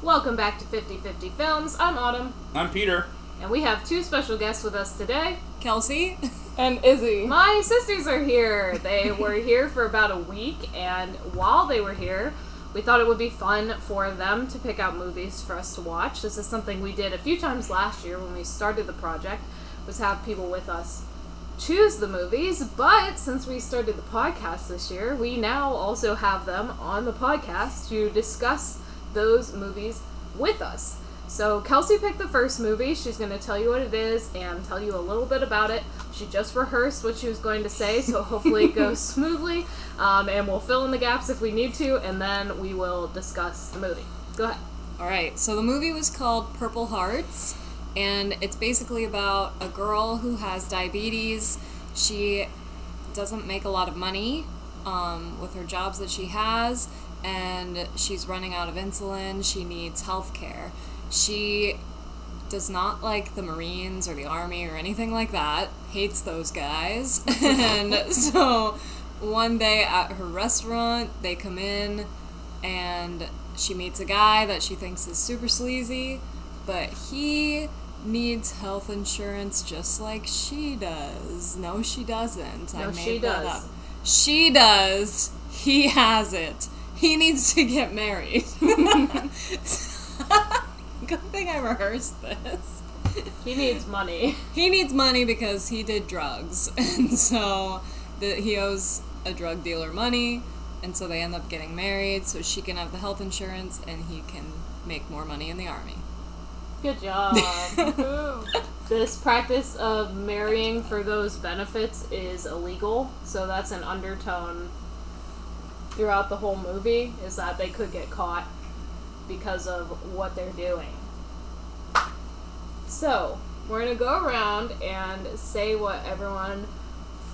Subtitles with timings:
[0.00, 1.76] Welcome back to 50 50 Films.
[1.80, 3.06] I'm Autumn, I'm Peter.
[3.40, 5.38] and we have two special guests with us today.
[5.60, 6.16] Kelsey.
[6.56, 7.24] And Izzy.
[7.26, 8.78] My sisters are here.
[8.78, 12.32] They were here for about a week, and while they were here,
[12.74, 15.80] we thought it would be fun for them to pick out movies for us to
[15.80, 16.22] watch.
[16.22, 19.42] This is something we did a few times last year when we started the project,
[19.86, 21.02] was have people with us
[21.58, 26.46] choose the movies, but since we started the podcast this year, we now also have
[26.46, 28.80] them on the podcast to discuss
[29.12, 30.00] those movies
[30.36, 30.98] with us.
[31.26, 32.94] So Kelsey picked the first movie.
[32.94, 35.70] She's going to tell you what it is and tell you a little bit about
[35.70, 35.82] it.
[36.14, 39.66] She just rehearsed what she was going to say, so hopefully it goes smoothly.
[39.98, 43.08] Um, and we'll fill in the gaps if we need to, and then we will
[43.08, 44.04] discuss the movie.
[44.36, 44.56] Go ahead.
[44.98, 47.54] All right, so the movie was called Purple Hearts,
[47.98, 51.58] and it's basically about a girl who has diabetes.
[51.96, 52.46] She
[53.12, 54.44] doesn't make a lot of money
[54.86, 56.88] um, with her jobs that she has,
[57.24, 59.44] and she's running out of insulin.
[59.44, 60.70] She needs health care.
[61.10, 61.74] She
[62.48, 67.24] does not like the Marines or the Army or anything like that, hates those guys.
[67.42, 68.78] and so
[69.20, 72.06] one day at her restaurant, they come in
[72.62, 73.26] and
[73.56, 76.20] she meets a guy that she thinks is super sleazy,
[76.64, 77.68] but he
[78.04, 81.56] needs health insurance just like she does.
[81.56, 82.74] No, she doesn't.
[82.74, 83.64] I No, made she that does.
[83.64, 83.70] up.
[84.04, 85.30] She does.
[85.50, 86.68] He has it.
[86.96, 88.44] He needs to get married.
[88.60, 89.30] Good
[91.32, 92.82] thing I rehearsed this.
[93.44, 94.36] He needs money.
[94.54, 97.80] He needs money because he did drugs, and so
[98.20, 100.42] the, he owes a drug dealer money,
[100.82, 104.04] and so they end up getting married so she can have the health insurance and
[104.06, 104.44] he can
[104.86, 105.96] make more money in the army.
[106.80, 107.36] Good job.
[108.88, 114.68] this practice of marrying for those benefits is illegal, so that's an undertone
[115.90, 118.46] throughout the whole movie is that they could get caught
[119.26, 120.94] because of what they're doing.
[122.86, 126.68] So, we're going to go around and say what everyone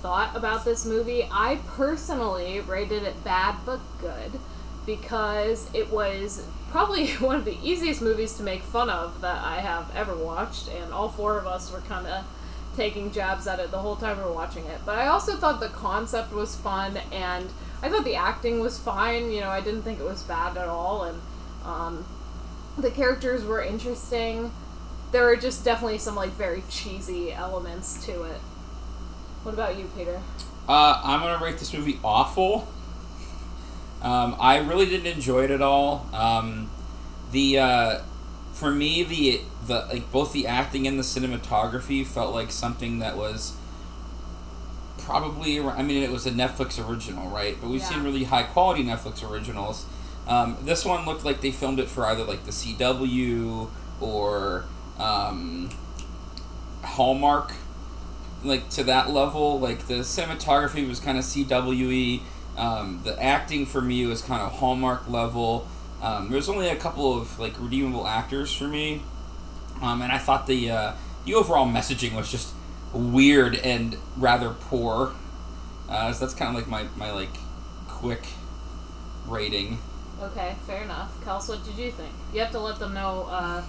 [0.01, 1.27] thought about this movie.
[1.31, 4.39] I personally rated it bad but good
[4.87, 9.61] because it was probably one of the easiest movies to make fun of that I
[9.61, 12.25] have ever watched, and all four of us were kind of
[12.75, 14.81] taking jabs at it the whole time we were watching it.
[14.85, 17.49] But I also thought the concept was fun, and
[17.81, 19.31] I thought the acting was fine.
[19.31, 21.21] You know, I didn't think it was bad at all, and
[21.63, 22.05] um,
[22.77, 24.51] the characters were interesting.
[25.13, 28.41] There were just definitely some like very cheesy elements to it.
[29.43, 30.19] What about you, Peter?
[30.67, 32.67] Uh, I'm gonna rate this movie awful.
[34.05, 36.07] Um, I really didn't enjoy it at all.
[36.13, 36.69] Um,
[37.31, 37.99] the uh,
[38.53, 43.17] for me the the like both the acting and the cinematography felt like something that
[43.17, 43.53] was
[44.99, 47.57] probably I mean it was a Netflix original, right?
[47.59, 47.89] But we've Yeah.
[47.89, 49.85] seen really high quality Netflix originals.
[50.27, 53.69] Um, this one looked like they filmed it for either like the CW
[54.01, 54.65] or
[54.99, 55.69] um,
[56.83, 57.53] Hallmark,
[58.43, 59.59] like to that level.
[59.59, 62.21] Like the cinematography was kind of CWE.
[62.57, 65.67] Um, the acting for me was kind of Hallmark level.
[66.01, 69.01] Um, There's only a couple of like redeemable actors for me,
[69.81, 70.93] um, and I thought the uh,
[71.25, 72.53] the overall messaging was just
[72.93, 75.13] weird and rather poor.
[75.89, 77.35] Uh, so that's kind of like my, my like
[77.87, 78.25] quick
[79.27, 79.79] rating.
[80.21, 81.11] Okay, fair enough.
[81.23, 82.11] Kels, what did you think?
[82.33, 83.63] You have to let them know uh,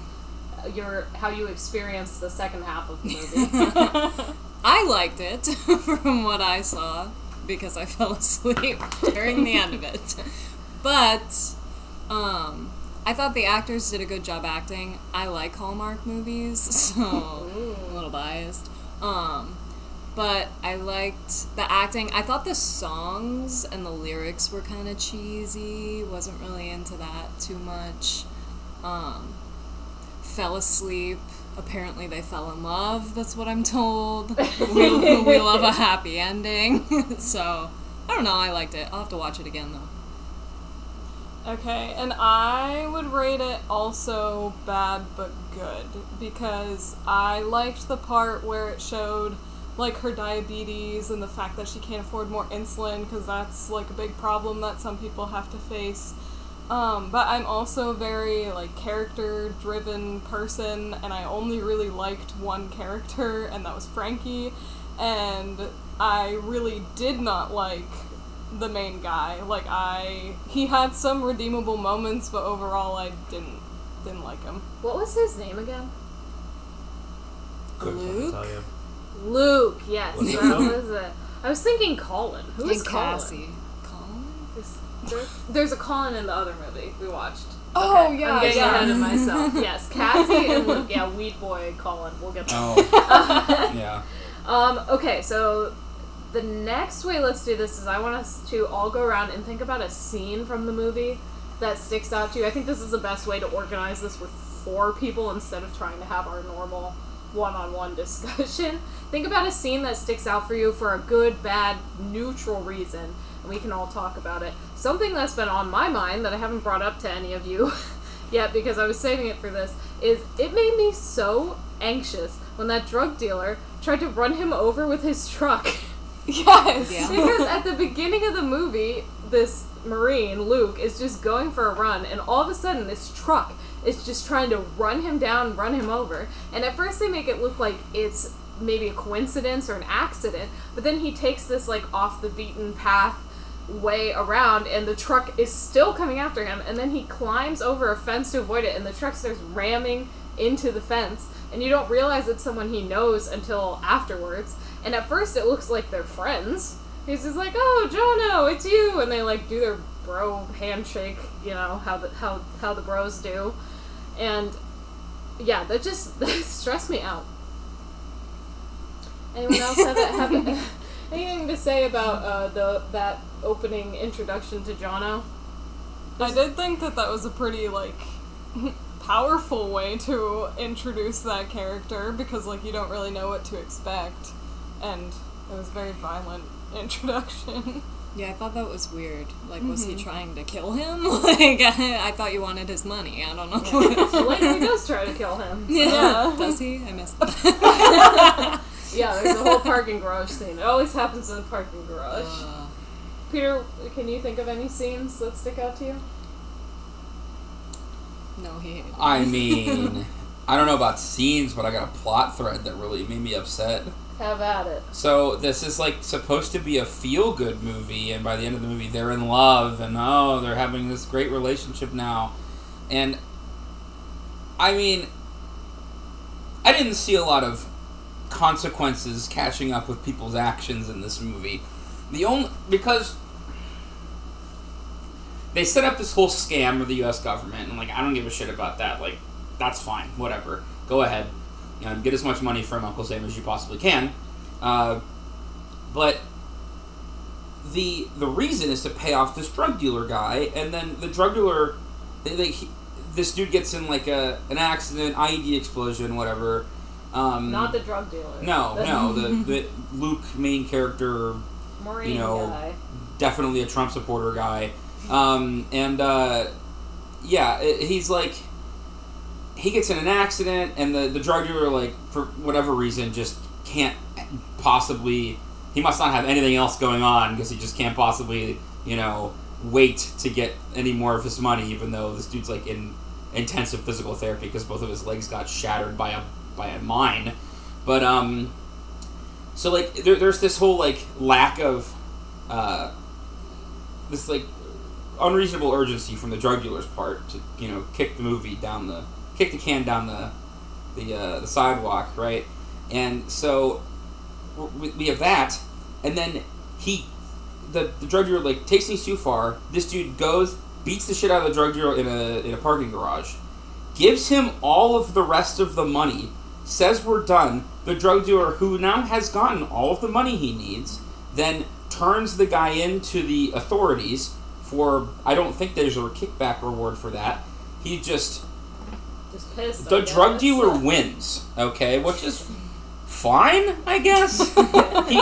[0.74, 4.32] your how you experienced the second half of the movie.
[4.64, 7.08] I liked it from what I saw
[7.46, 10.14] because I fell asleep during the end of it.
[10.82, 11.54] But
[12.10, 12.70] um,
[13.04, 14.98] I thought the actors did a good job acting.
[15.14, 16.60] I like Hallmark movies,
[16.94, 17.50] so
[17.90, 18.70] a little biased.
[19.00, 19.56] Um,
[20.14, 22.10] but I liked the acting.
[22.12, 26.02] I thought the songs and the lyrics were kind of cheesy.
[26.04, 28.24] Wasn't really into that too much.
[28.82, 29.34] Um,
[30.22, 31.18] fell asleep.
[31.58, 33.14] Apparently, they fell in love.
[33.14, 34.36] That's what I'm told.
[34.60, 36.84] we, we love a happy ending.
[37.18, 37.70] so,
[38.08, 38.34] I don't know.
[38.34, 38.88] I liked it.
[38.92, 41.52] I'll have to watch it again, though.
[41.52, 45.86] Okay, and I would rate it also bad but good
[46.18, 49.36] because I liked the part where it showed
[49.76, 53.88] like her diabetes and the fact that she can't afford more insulin because that's like
[53.90, 56.14] a big problem that some people have to face.
[56.68, 62.32] Um, but I'm also a very like character driven person and I only really liked
[62.32, 64.52] one character and that was Frankie
[64.98, 65.60] and
[66.00, 67.84] I really did not like
[68.52, 69.42] the main guy.
[69.42, 73.60] Like I he had some redeemable moments, but overall I didn't
[74.04, 74.62] didn't like him.
[74.82, 75.90] what was his name again?
[77.78, 77.98] Couldn't
[78.32, 78.64] Luke?
[79.24, 79.82] Luke.
[79.88, 80.58] Yes, What's that that?
[80.82, 81.12] was it.
[81.42, 82.44] I was thinking Colin.
[82.56, 83.04] Who is and Colin?
[83.18, 83.48] Cassie.
[85.10, 85.22] Colin?
[85.24, 87.46] Is- There- There's a Colin in the other movie we watched.
[87.78, 88.74] Oh Okay, yeah, I'm getting yeah.
[88.74, 89.52] ahead of myself.
[89.62, 90.86] Yes, Cassie and Luke.
[90.88, 92.12] Yeah, Weed Boy Colin.
[92.22, 92.58] We'll get there.
[92.58, 94.02] Oh, yeah.
[94.46, 95.74] Um, okay, so
[96.32, 99.44] the next way let's do this is I want us to all go around and
[99.44, 101.18] think about a scene from the movie
[101.60, 102.46] that sticks out to you.
[102.46, 105.76] I think this is the best way to organize this with four people instead of
[105.76, 106.94] trying to have our normal
[107.32, 108.78] one-on-one discussion.
[109.10, 113.14] think about a scene that sticks out for you for a good, bad, neutral reason,
[113.42, 114.52] and we can all talk about it.
[114.76, 117.72] Something that's been on my mind that I haven't brought up to any of you
[118.30, 122.68] yet because I was saving it for this is it made me so anxious when
[122.68, 125.66] that drug dealer tried to run him over with his truck.
[126.28, 126.90] Yes.
[126.90, 127.08] Yeah.
[127.10, 131.74] because at the beginning of the movie, this Marine, Luke, is just going for a
[131.74, 133.52] run, and all of a sudden, this truck
[133.84, 136.26] is just trying to run him down, run him over.
[136.52, 140.50] And at first, they make it look like it's maybe a coincidence or an accident,
[140.74, 143.16] but then he takes this, like, off the beaten path
[143.68, 147.90] way around, and the truck is still coming after him, and then he climbs over
[147.90, 150.08] a fence to avoid it, and the truck starts ramming
[150.38, 151.28] into the fence.
[151.52, 154.56] And you don't realize it's someone he knows until afterwards.
[154.84, 156.76] And at first, it looks like they're friends.
[157.06, 161.50] He's just like, "Oh, Jono, it's you," and they like do their bro handshake, you
[161.50, 163.52] know how the how how the bros do,
[164.18, 164.50] and
[165.38, 167.24] yeah, that just that stressed me out.
[169.34, 170.72] Anyone else have, have
[171.12, 175.22] anything to say about uh, the that opening introduction to Jono?
[176.18, 177.94] I did think that that was a pretty like
[179.00, 184.30] powerful way to introduce that character because like you don't really know what to expect,
[184.82, 185.12] and
[185.50, 186.44] it was a very violent
[186.76, 187.82] introduction.
[188.16, 189.26] Yeah, I thought that was weird.
[189.46, 191.04] Like, was he trying to kill him?
[191.22, 193.22] Like, I, thought you wanted his money.
[193.22, 193.62] I don't know.
[194.08, 195.66] So later he does try to kill him.
[195.68, 196.34] Yeah.
[196.38, 196.82] Does he?
[196.82, 198.60] I missed that.
[198.94, 200.58] Yeah, there's a whole parking garage scene.
[200.58, 202.24] It always happens in a parking garage.
[202.26, 202.66] Uh,
[203.32, 205.96] Peter, can you think of any scenes that stick out to you?
[208.42, 208.84] no, he.
[209.00, 210.04] I mean,
[210.48, 213.34] I don't know about scenes, but I got a plot thread that really made me
[213.34, 213.84] upset.
[214.18, 214.82] Have at it.
[214.92, 218.54] So this is like supposed to be a feel good movie, and by the end
[218.54, 222.32] of the movie, they're in love, and oh, they're having this great relationship now,
[222.90, 223.18] and
[224.58, 225.08] I mean,
[226.64, 227.66] I didn't see a lot of
[228.36, 231.62] consequences catching up with people's actions in this movie.
[232.12, 233.16] The only because
[235.54, 237.22] they set up this whole scam with the U.S.
[237.22, 239.00] government, and like I don't give a shit about that.
[239.00, 239.16] Like
[239.58, 240.62] that's fine, whatever.
[240.86, 241.26] Go ahead,
[241.80, 244.12] you know, get as much money from Uncle Sam as you possibly can.
[244.60, 245.00] Uh,
[245.94, 246.20] but
[247.72, 251.34] the the reason is to pay off this drug dealer guy, and then the drug
[251.34, 251.76] dealer,
[252.24, 252.68] they, they, he,
[253.14, 256.66] this dude gets in like a an accident, IED explosion, whatever.
[257.12, 258.42] Um, Not the drug dealer.
[258.42, 261.34] no, no, the, the Luke main character
[261.82, 262.74] Marine you know, guy.
[263.18, 264.72] definitely a Trump supporter guy.
[265.08, 266.46] Um, and uh,
[267.24, 268.34] yeah, i he's like
[269.56, 273.38] he gets in an accident, and the the drug dealer like for whatever reason just
[273.64, 273.96] can't
[274.58, 275.38] possibly.
[275.74, 279.34] He must not have anything else going on because he just can't possibly you know
[279.62, 282.94] wait to get any more of his money, even though this dude's like in
[283.34, 286.22] intensive physical therapy because both of his legs got shattered by a
[286.56, 287.32] by a mine.
[287.84, 288.52] But um,
[289.54, 291.92] so like there, there's this whole like lack of
[292.50, 292.92] uh,
[294.10, 294.44] this like
[295.20, 299.04] unreasonable urgency from the drug dealer's part to you know kick the movie down the
[299.36, 300.30] kick the can down the
[300.96, 302.44] the uh, the sidewalk right?
[302.90, 303.82] And so
[304.56, 305.58] we, we have that.
[306.04, 306.42] And then
[306.78, 307.06] he
[307.72, 309.58] the, the drug dealer like takes things too far.
[309.72, 312.56] This dude goes beats the shit out of the drug dealer in a in a
[312.56, 313.34] parking garage
[313.96, 316.30] gives him all of the rest of the money
[316.66, 320.52] says we're done the drug dealer who now has gotten all of the money he
[320.52, 321.00] needs
[321.34, 326.60] then turns the guy in to the authorities for I don't think there's a kickback
[326.60, 327.44] reward for that.
[327.84, 328.44] He just
[329.32, 329.88] Just pissed.
[329.88, 330.40] the I drug guess.
[330.40, 332.50] dealer wins, okay, which is
[333.06, 334.38] fine, I guess.
[335.08, 335.20] he,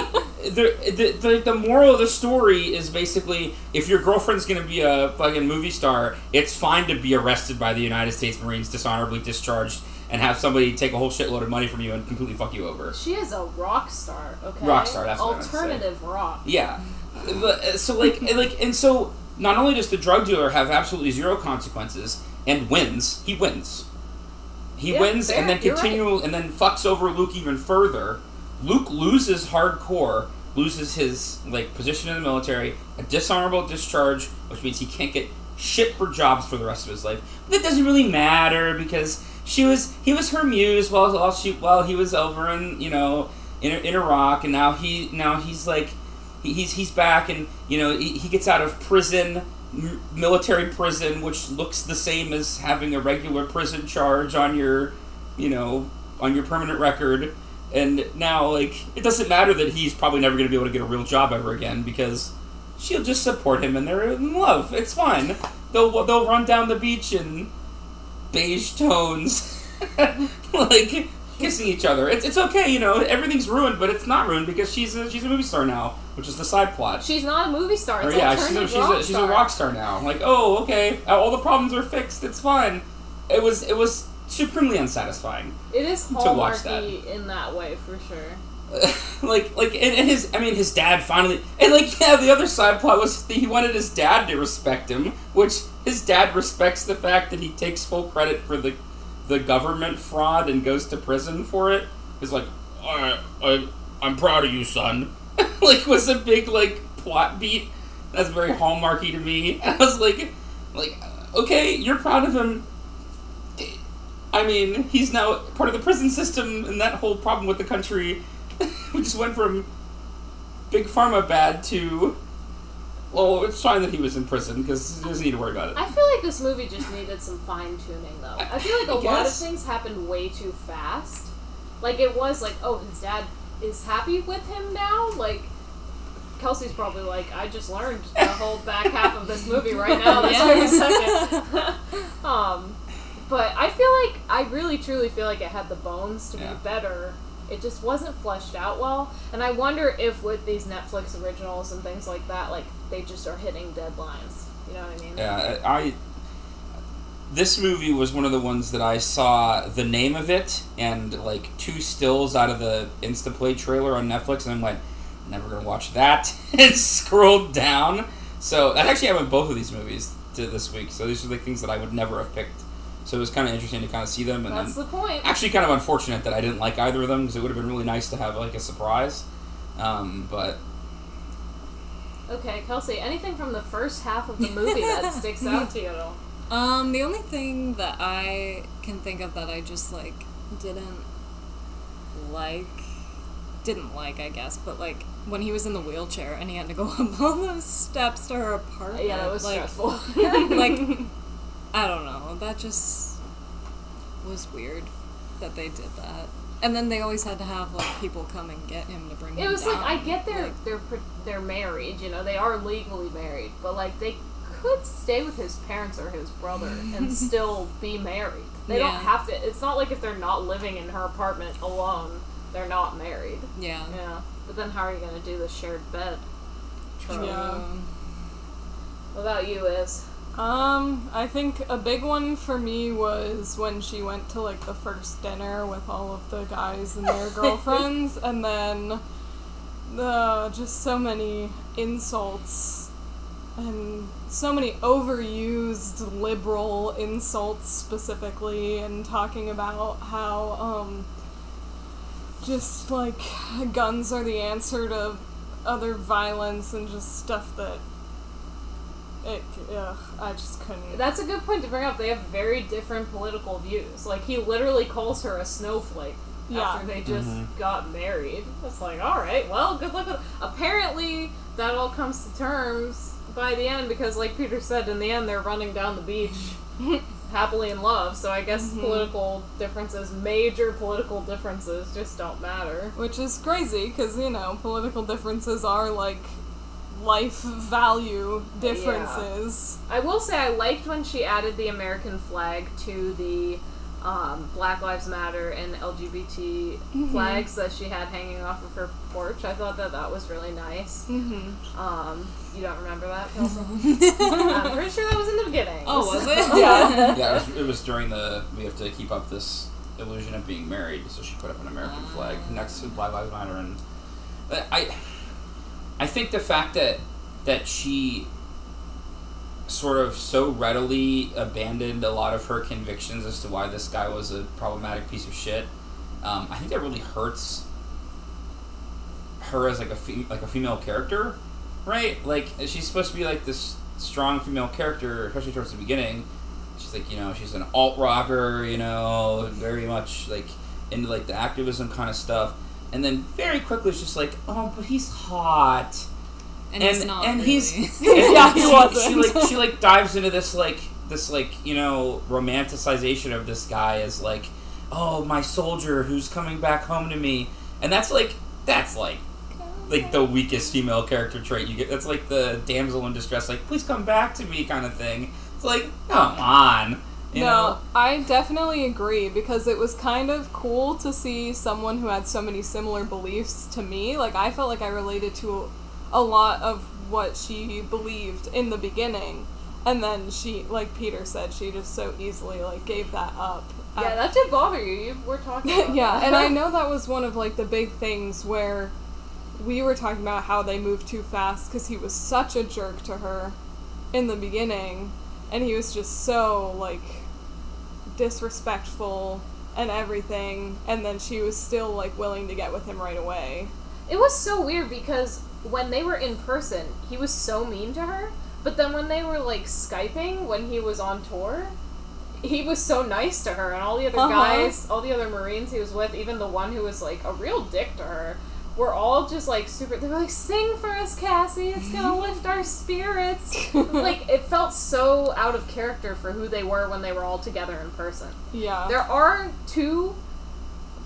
[0.51, 4.81] the, the, the, the moral of the story is basically if your girlfriend's gonna be
[4.81, 9.19] a fucking movie star, it's fine to be arrested by the United States Marines, dishonorably
[9.21, 12.55] discharged, and have somebody take a whole shitload of money from you and completely fuck
[12.55, 12.93] you over.
[12.93, 14.39] She is a rock star.
[14.45, 14.67] Okay.
[14.67, 15.57] Rock star, that's what I meant to.
[15.57, 16.43] Alternative rock.
[16.45, 16.81] Yeah,
[17.41, 20.71] but uh, so like and, like and so not only does the drug dealer have
[20.71, 23.87] absolutely zero consequences and wins, he wins.
[24.77, 28.21] He Yeah, wins fair, and then you're continue and then fucks over Luke even further.
[28.63, 34.79] Luke loses hardcore, loses his like position in the military, a dishonorable discharge, which means
[34.81, 37.21] he can't get shit for jobs for the rest of his life.
[37.49, 41.53] But that doesn't really matter because she was he was her muse while while she
[41.53, 45.67] while he was over in you know in, in Iraq, and now he now he's
[45.67, 45.91] like
[46.43, 49.43] he- he's he's back and you know he, he gets out of prison
[50.15, 54.93] military prison, which looks the same as having a regular prison charge on your,
[55.37, 57.35] you know, on your permanent record.
[57.73, 60.73] And now, like, it doesn't matter that he's probably never going to be able to
[60.73, 62.33] get a real job ever again because
[62.79, 64.73] she'll just support him and they're in love.
[64.73, 65.35] It's fine.
[65.73, 67.51] They'll they'll run down the beach in
[68.35, 69.65] beige tones,
[70.53, 72.09] like kissing each other.
[72.09, 73.01] It's, it's okay, you know.
[73.01, 76.29] Everything's ruined, but it's not ruined because she's a, she's a movie star now, which
[76.29, 77.03] is the side plot.
[77.03, 78.03] She's not a movie star.
[78.03, 79.31] Or yeah, she's a, she's, rock a, she's a star.
[79.31, 80.01] rock star now.
[80.01, 82.25] Like, oh, okay, uh, all the problems are fixed.
[82.25, 82.83] It's fine.
[83.31, 85.55] It was it was supremely unsatisfying.
[85.73, 88.37] It is to watch hallmarky in that way for sure.
[89.23, 92.47] like like and, and his I mean his dad finally and like yeah the other
[92.47, 96.95] side plot was he wanted his dad to respect him which his dad respects the
[96.95, 98.75] fact that he takes full credit for the
[99.27, 101.87] the government fraud and goes to prison for it.
[102.21, 102.47] He's like
[102.83, 103.69] I, I
[104.03, 105.15] I'm proud of you son.
[105.63, 107.69] like was a big like plot beat
[108.13, 109.61] that's very hallmarky to me.
[109.65, 110.33] I was like
[110.75, 110.97] like
[111.35, 112.67] okay you're proud of him
[114.35, 117.65] I mean, he's now part of the prison system, and that whole problem with the
[117.65, 118.25] country.
[118.93, 119.65] we just went from
[120.73, 122.17] big pharma bad to.
[123.15, 125.69] Well, it's fine that he was in prison because he doesn't need to worry about
[125.71, 125.77] it.
[125.77, 128.37] I feel like this movie just needed some fine tuning, though.
[128.39, 131.29] I feel like a lot of things happened way too fast.
[131.81, 133.25] Like it was like, oh, his dad
[133.63, 135.13] is happy with him now.
[135.13, 135.43] Like
[136.41, 140.23] Kelsey's probably like, I just learned the whole back half of this movie right now.
[140.23, 141.75] This very second.
[142.25, 142.75] um,
[143.29, 146.55] but I feel like I really truly feel like it had the bones to Yeah.
[146.55, 147.15] be better.
[147.51, 151.83] It just wasn't fleshed out well, and I wonder if with these Netflix originals and
[151.83, 152.65] things like that, like
[152.95, 154.47] they just are hitting deadlines.
[154.69, 155.19] You know what I mean?
[155.19, 155.95] Yeah, I.
[157.33, 161.13] This movie was one of the ones that I saw the name of it and
[161.25, 164.79] like two stills out of the Instaplay trailer on Netflix, and I went,
[165.29, 168.07] never gonna watch that, and scrolled down.
[168.39, 170.91] So that actually happened both of these movies to this week.
[170.91, 172.63] So these are the things that I would never have picked.
[173.05, 174.91] So it was kind of interesting to kind of see them, and That's then the
[174.91, 175.23] point.
[175.25, 177.57] actually kind of unfortunate that I didn't like either of them because it would have
[177.57, 179.25] been really nice to have like a surprise.
[179.79, 180.57] Um, but
[182.31, 185.89] Okay, Kelsey, anything from the first half of the movie that sticks out to you
[185.89, 186.17] at all?
[186.51, 190.25] Um, the only thing that I can think of that I just like
[190.61, 191.05] didn't
[192.31, 192.67] like,
[193.65, 196.69] didn't like, I guess, but like when he was in the wheelchair and he had
[196.69, 199.07] to go up all those steps to her apartment.
[199.07, 199.89] Yeah, that was like, stressful.
[200.57, 200.99] like,
[201.73, 202.37] I don't know.
[202.41, 203.19] That just
[204.27, 204.85] was weird
[205.41, 206.29] that they did that.
[206.65, 209.39] And then they always had to have like people come and get him to bring
[209.39, 212.57] it was like I get they're Like, they're pr- they're married, you know, they are
[212.57, 214.17] legally married, but like they
[214.63, 218.45] could stay with his parents or his brother and still be married.
[218.67, 219.33] They don't have to.
[219.47, 222.21] It's not like if they're not living in her apartment alone,
[222.55, 223.41] they're not married.
[223.61, 223.85] yeah.
[223.95, 226.19] Yeah, but then how are you gonna do the shared bed?
[227.01, 227.27] trope?
[227.27, 227.59] Yeah.
[229.13, 230.07] What about you, Is?
[230.39, 234.75] Um, I think a big one for me was when she went to like the
[234.75, 238.99] first dinner with all of the guys and their girlfriends, and then
[239.95, 242.91] the just so many insults
[243.57, 251.05] and so many overused liberal insults specifically, and talking about how um
[252.45, 253.21] just like
[253.73, 255.17] guns are the answer to
[255.65, 257.79] other violence and just stuff that
[259.27, 259.43] it,
[259.75, 260.99] ugh, I just couldn't.
[260.99, 261.97] That's a good point to bring up.
[261.99, 264.07] They have very different political views.
[264.07, 266.15] Like he literally calls her a snowflake
[266.49, 266.61] Yeah.
[266.63, 267.47] after they just Mhm.
[267.59, 268.45] got married.
[268.65, 270.21] It's like, all right, well, good luck with.
[270.43, 275.11] Apparently, that all comes to terms by the end because, like Peter said, in the
[275.11, 276.53] end they're running down the beach
[277.33, 278.17] happily in love.
[278.17, 278.81] So I guess Mhm.
[278.81, 282.93] political differences, major political differences, just don't matter.
[282.97, 286.23] Which is crazy because, you know, political differences are like
[287.03, 289.79] life value differences.
[289.91, 293.59] I will say I liked when she added the American flag to the
[294.05, 296.79] um, Black Lives Matter and LGBT
[297.11, 299.45] flags that she had hanging off of her porch.
[299.45, 301.07] I thought that that was really nice.
[301.07, 301.79] Mm-hmm.
[301.79, 305.85] Um, you don't remember that, I'm pretty sure that was in the beginning.
[305.87, 306.59] Oh, was it?
[306.59, 307.17] yeah.
[307.17, 310.47] yeah, it was, it was during the we have to keep up this illusion of
[310.47, 313.77] being married, so she put up an American flag next to Black Lives Matter, and
[314.51, 314.95] but I,
[315.99, 316.99] I think the fact that
[317.45, 318.27] that she
[319.67, 324.09] sort of so readily abandoned a lot of her convictions as to why this guy
[324.09, 325.67] was a problematic piece of shit,
[326.23, 327.65] um, I think that really hurts
[329.41, 331.37] her as like a fem- like a female character,
[331.85, 332.25] right?
[332.25, 336.25] Like she's supposed to be like this strong female character, especially towards the beginning.
[336.79, 340.47] She's like, you know, she's an alt rocker, you know, very much like
[340.91, 342.55] into like the activism kind of stuff.
[342.95, 346.07] And then very quickly, it's just like, oh, but he's hot.
[346.73, 347.27] and, he's not.
[347.27, 347.51] and really.
[347.51, 349.27] he's Yeah, he she, wasn't.
[349.27, 353.67] She like she like dives into this like this like you know romanticization of this
[353.67, 354.47] guy as like
[354.93, 357.49] oh my soldier who's coming back home to me,
[357.83, 358.33] and that's like
[358.65, 359.19] that's like
[359.89, 361.91] like the weakest female character trait you get.
[361.91, 365.33] That's like the damsel in distress, like please come back to me kind of thing.
[365.57, 367.03] It's like come on,
[367.35, 367.79] you no, know.
[367.95, 372.41] I definitely agree because it was kind of cool to see someone who had so
[372.41, 374.17] many similar beliefs to me.
[374.17, 375.71] Like I felt like I related to
[376.13, 379.47] a lot of what she believed in the beginning.
[379.87, 383.65] And then she, like Peter said, she just so easily like gave that up.
[383.97, 384.95] Yeah, at- that did bother you.
[384.95, 386.25] You were talking about yeah, that.
[386.27, 388.91] and I know that was one of like the big things where
[389.65, 393.03] we were talking about how they moved too fast because he was such a jerk
[393.05, 393.53] to her
[394.13, 395.13] in the beginning,
[395.53, 397.01] and he was just so like
[398.17, 399.41] disrespectful
[399.77, 403.69] and everything, and then she was still like willing to get with him right away.
[404.11, 408.03] It was so weird because when they were in person, he was so mean to
[408.03, 408.31] her.
[408.63, 411.67] But then when they were like Skyping, when he was on tour,
[412.43, 413.73] he was so nice to her.
[413.73, 414.29] And all the other Uh-huh.
[414.29, 417.33] guys, all the other Marines he was with, even the one who was like a
[417.33, 418.37] real dick to her,
[418.77, 419.97] were all just like super.
[419.97, 421.69] They were like, "Sing for us, Cassie.
[421.69, 426.63] It's gonna lift our spirits." like it felt so out of character for who they
[426.63, 428.29] were when they were all together in person.
[428.53, 428.87] Yeah.
[428.89, 430.15] There are two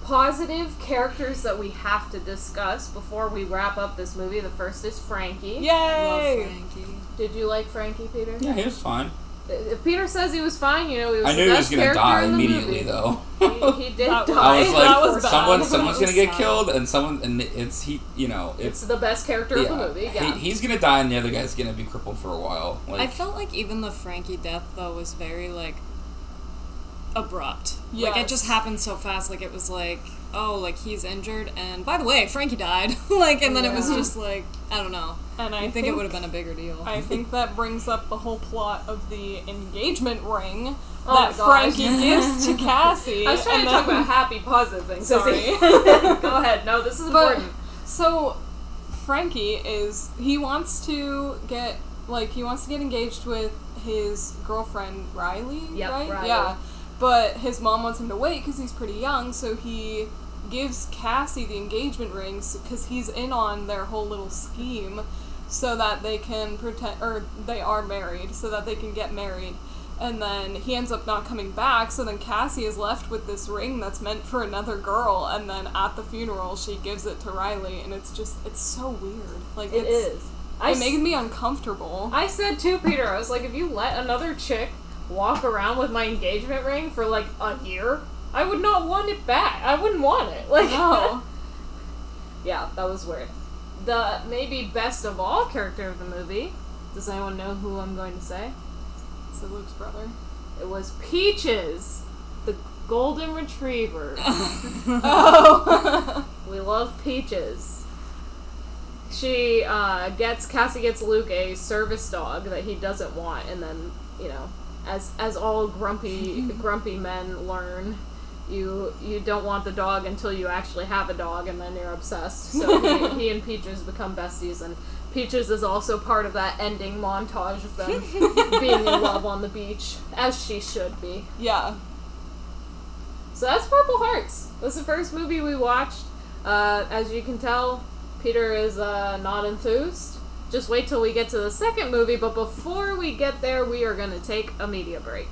[0.04, 4.40] positive characters that we have to discuss before we wrap up this movie.
[4.40, 5.54] The first is Frankie.
[5.54, 6.46] Love Yay!
[6.46, 6.94] Frankie.
[7.18, 8.38] Did you like Frankie, Peter?
[8.40, 9.10] Yeah, he was fine.
[9.50, 11.70] If Peter says he was fine, you know he was I the knew he was
[11.70, 12.82] gonna die immediately, movie.
[12.84, 13.20] though.
[13.38, 14.34] He, he did That die.
[14.34, 18.28] I was like, was someone, someone's gonna get killed, and someone, and it's he, you
[18.28, 20.10] know, it's it's the best character of the movie.
[20.12, 20.34] Yeah.
[20.34, 22.82] he, he's gonna die, and the other guy's gonna be crippled for a while.
[22.88, 25.76] Like, I felt like even the Frankie death though was very like
[27.16, 27.74] abrupt.
[27.92, 29.30] Like it just happened so fast.
[29.30, 30.00] Like it was like,
[30.35, 32.94] oh, like he's injured, and by the way, Frankie died.
[33.11, 35.16] like, and then it was just like, I don't know.
[35.38, 36.82] And I I think, it would have been a bigger deal.
[36.85, 41.35] I think that brings up the whole plot of the engagement ring Oh that.
[41.35, 43.26] Frankie gives to Cassie.
[43.26, 45.07] I was trying and to talk about happy, positive things.
[45.07, 45.46] Sorry.
[45.59, 46.66] Go ahead.
[46.66, 47.52] No, this is But important.
[47.87, 48.37] so
[49.07, 51.76] Frankie is he wants to get
[52.09, 53.52] like he wants to get engaged with
[53.85, 56.11] his girlfriend Riley, Yep, right?
[56.11, 56.29] Riley.
[56.29, 56.57] Yeah.
[57.00, 60.09] But his mom wants him to wait because he's pretty young, so he
[60.50, 65.00] gives Cassie the engagement rings because he's in on their whole little scheme,
[65.48, 69.54] so that they can pretend or they are married, so that they can get married.
[70.00, 73.48] And then he ends up not coming back, so then Cassie is left with this
[73.48, 77.30] ring that's meant for another girl, and then at the funeral she gives it to
[77.30, 79.40] Riley, and it's just it's so weird.
[79.56, 80.28] Like It it's, is.
[80.61, 82.11] I, It s- made me uncomfortable.
[82.12, 84.70] I said to Peter, I was like, if you let another chick
[85.11, 88.00] walk around with my engagement ring for like a year,
[88.34, 89.62] I would not want it back.
[89.64, 90.48] I wouldn't want it.
[90.50, 91.22] Like, No.
[92.44, 93.28] yeah, that was weird.
[93.84, 96.52] The maybe best of all character of the movie.
[96.94, 98.52] Does anyone know who I'm going to say?
[99.32, 100.08] So Luke's brother.
[100.60, 102.02] It was Peaches,
[102.44, 102.56] the
[102.88, 104.16] golden retriever.
[104.88, 106.26] Oh.
[106.50, 107.84] We love Peaches.
[109.10, 113.90] She uh, gets Cassie gets Luke a service dog that he doesn't want, and then
[114.20, 114.48] you know,
[114.86, 117.96] as as all grumpy grumpy men learn,
[118.50, 121.92] you you don't want the dog until you actually have a dog, and then you're
[121.92, 122.52] obsessed.
[122.52, 122.80] So
[123.11, 124.76] he, he and Peaches become besties, and
[125.12, 128.00] Peaches is also part of that ending montage of them
[128.61, 131.24] being in love on the beach, as she should be.
[131.38, 131.74] yeah.
[133.34, 134.50] So that's Purple Hearts.
[134.61, 136.02] That's the first movie we watched.
[136.44, 137.84] Uh, as you can tell,
[138.20, 140.18] Peter is uh, not enthused.
[140.50, 143.84] Just wait till we get to the second movie, but before we get there, we
[143.84, 145.28] are going to take a media break.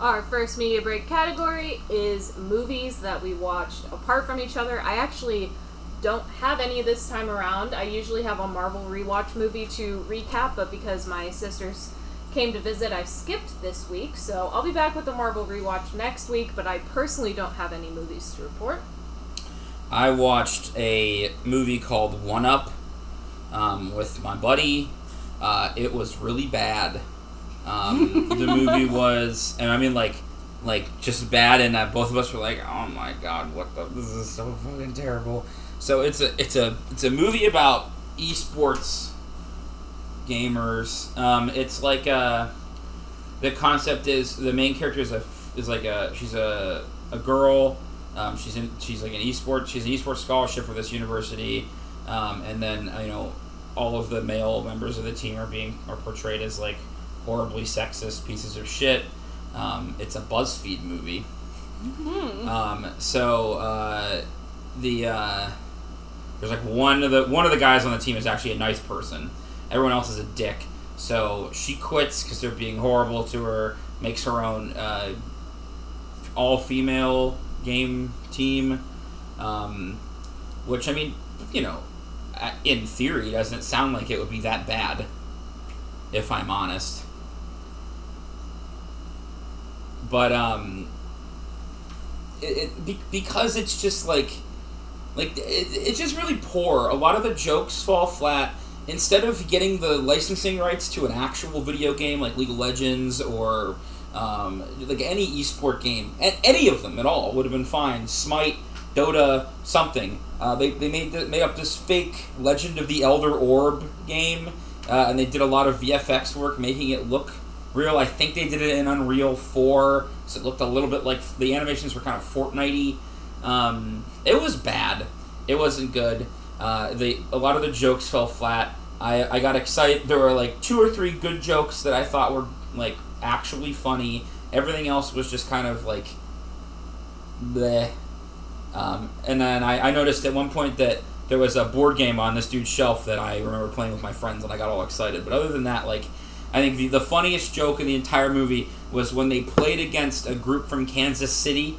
[0.00, 4.80] Our first media break category is movies that we watched apart from each other.
[4.80, 5.52] I actually
[6.00, 7.74] don't have any this time around.
[7.74, 11.92] I usually have a Marvel rewatch movie to recap, but because my sisters
[12.32, 14.16] came to visit, I skipped this week.
[14.16, 17.74] So I'll be back with the Marvel rewatch next week, but I personally don't have
[17.74, 18.80] any movies to report.
[19.90, 22.72] I watched a movie called One Up
[23.52, 24.88] um, with my buddy.
[25.42, 27.02] Uh, it was really bad.
[27.66, 30.14] Um, the movie was, and I mean like,
[30.64, 33.84] like just bad, and uh, both of us were like, "Oh my god, what the?
[33.84, 35.44] This is so fucking terrible."
[35.78, 39.10] So it's a it's a it's a movie about esports
[40.26, 41.16] gamers.
[41.18, 42.48] Um, it's like uh,
[43.40, 45.22] the concept is the main character is a
[45.56, 47.78] is like a she's a a girl.
[48.16, 51.68] Um, she's in she's like an esports she's an esports scholarship for this university,
[52.06, 53.32] um, and then you know
[53.76, 56.76] all of the male members of the team are being are portrayed as like
[57.24, 59.04] horribly sexist pieces of shit.
[59.54, 61.24] Um, it's a BuzzFeed movie.
[62.46, 64.22] Um, so uh,
[64.78, 65.50] the uh,
[66.38, 68.58] there's like one of the one of the guys on the team is actually a
[68.58, 69.30] nice person.
[69.70, 70.64] Everyone else is a dick.
[70.96, 73.76] So she quits because they're being horrible to her.
[74.00, 75.14] Makes her own uh,
[76.34, 78.82] all female game team,
[79.38, 79.98] um,
[80.66, 81.14] which I mean,
[81.52, 81.82] you know,
[82.64, 85.06] in theory, doesn't sound like it would be that bad.
[86.12, 87.04] If I'm honest,
[90.10, 90.88] but um,
[92.42, 94.30] it, it be, because it's just like
[95.16, 96.88] like it, it's just really poor.
[96.88, 98.54] A lot of the jokes fall flat.
[98.88, 103.20] Instead of getting the licensing rights to an actual video game like League of Legends
[103.20, 103.76] or
[104.14, 108.08] um, like any esport game, any of them at all would have been fine.
[108.08, 108.56] Smite,
[108.94, 110.18] Dota, something.
[110.40, 114.48] Uh, they they made the, made up this fake Legend of the Elder Orb game,
[114.88, 117.32] uh, and they did a lot of VFX work making it look
[117.74, 117.98] real.
[117.98, 121.20] I think they did it in Unreal Four, so it looked a little bit like
[121.38, 122.96] the animations were kind of Fortnitey.
[123.42, 125.06] Um, it was bad.
[125.48, 126.26] It wasn't good.
[126.58, 126.94] Uh,
[127.32, 128.76] a lot of the jokes fell flat.
[129.00, 130.06] I, I got excited.
[130.06, 134.24] There were like two or three good jokes that I thought were like actually funny.
[134.52, 136.06] Everything else was just kind of like
[137.42, 137.90] bleh.
[138.74, 142.20] Um, and then I, I noticed at one point that there was a board game
[142.20, 144.82] on this dude's shelf that I remember playing with my friends and I got all
[144.82, 145.24] excited.
[145.24, 146.04] But other than that, like
[146.52, 150.28] I think the, the funniest joke in the entire movie was when they played against
[150.28, 151.78] a group from Kansas City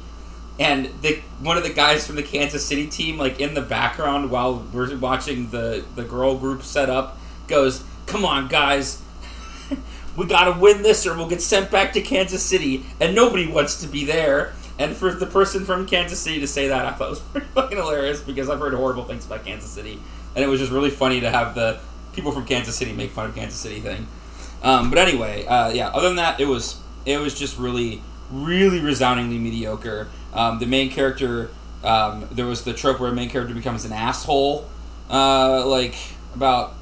[0.58, 4.30] and the one of the guys from the Kansas City team, like in the background
[4.30, 9.02] while we're watching the the girl group set up, goes, "Come on, guys,
[10.16, 13.80] we gotta win this, or we'll get sent back to Kansas City." And nobody wants
[13.80, 14.52] to be there.
[14.78, 17.76] And for the person from Kansas City to say that, I thought was pretty fucking
[17.76, 19.98] hilarious because I've heard horrible things about Kansas City,
[20.34, 21.80] and it was just really funny to have the
[22.12, 24.06] people from Kansas City make fun of Kansas City thing.
[24.62, 25.88] Um, but anyway, uh, yeah.
[25.88, 30.08] Other than that, it was it was just really, really resoundingly mediocre.
[30.32, 31.50] Um, the main character,
[31.84, 34.68] um, there was the trope where a main character becomes an asshole,
[35.10, 35.96] uh, like
[36.34, 36.74] about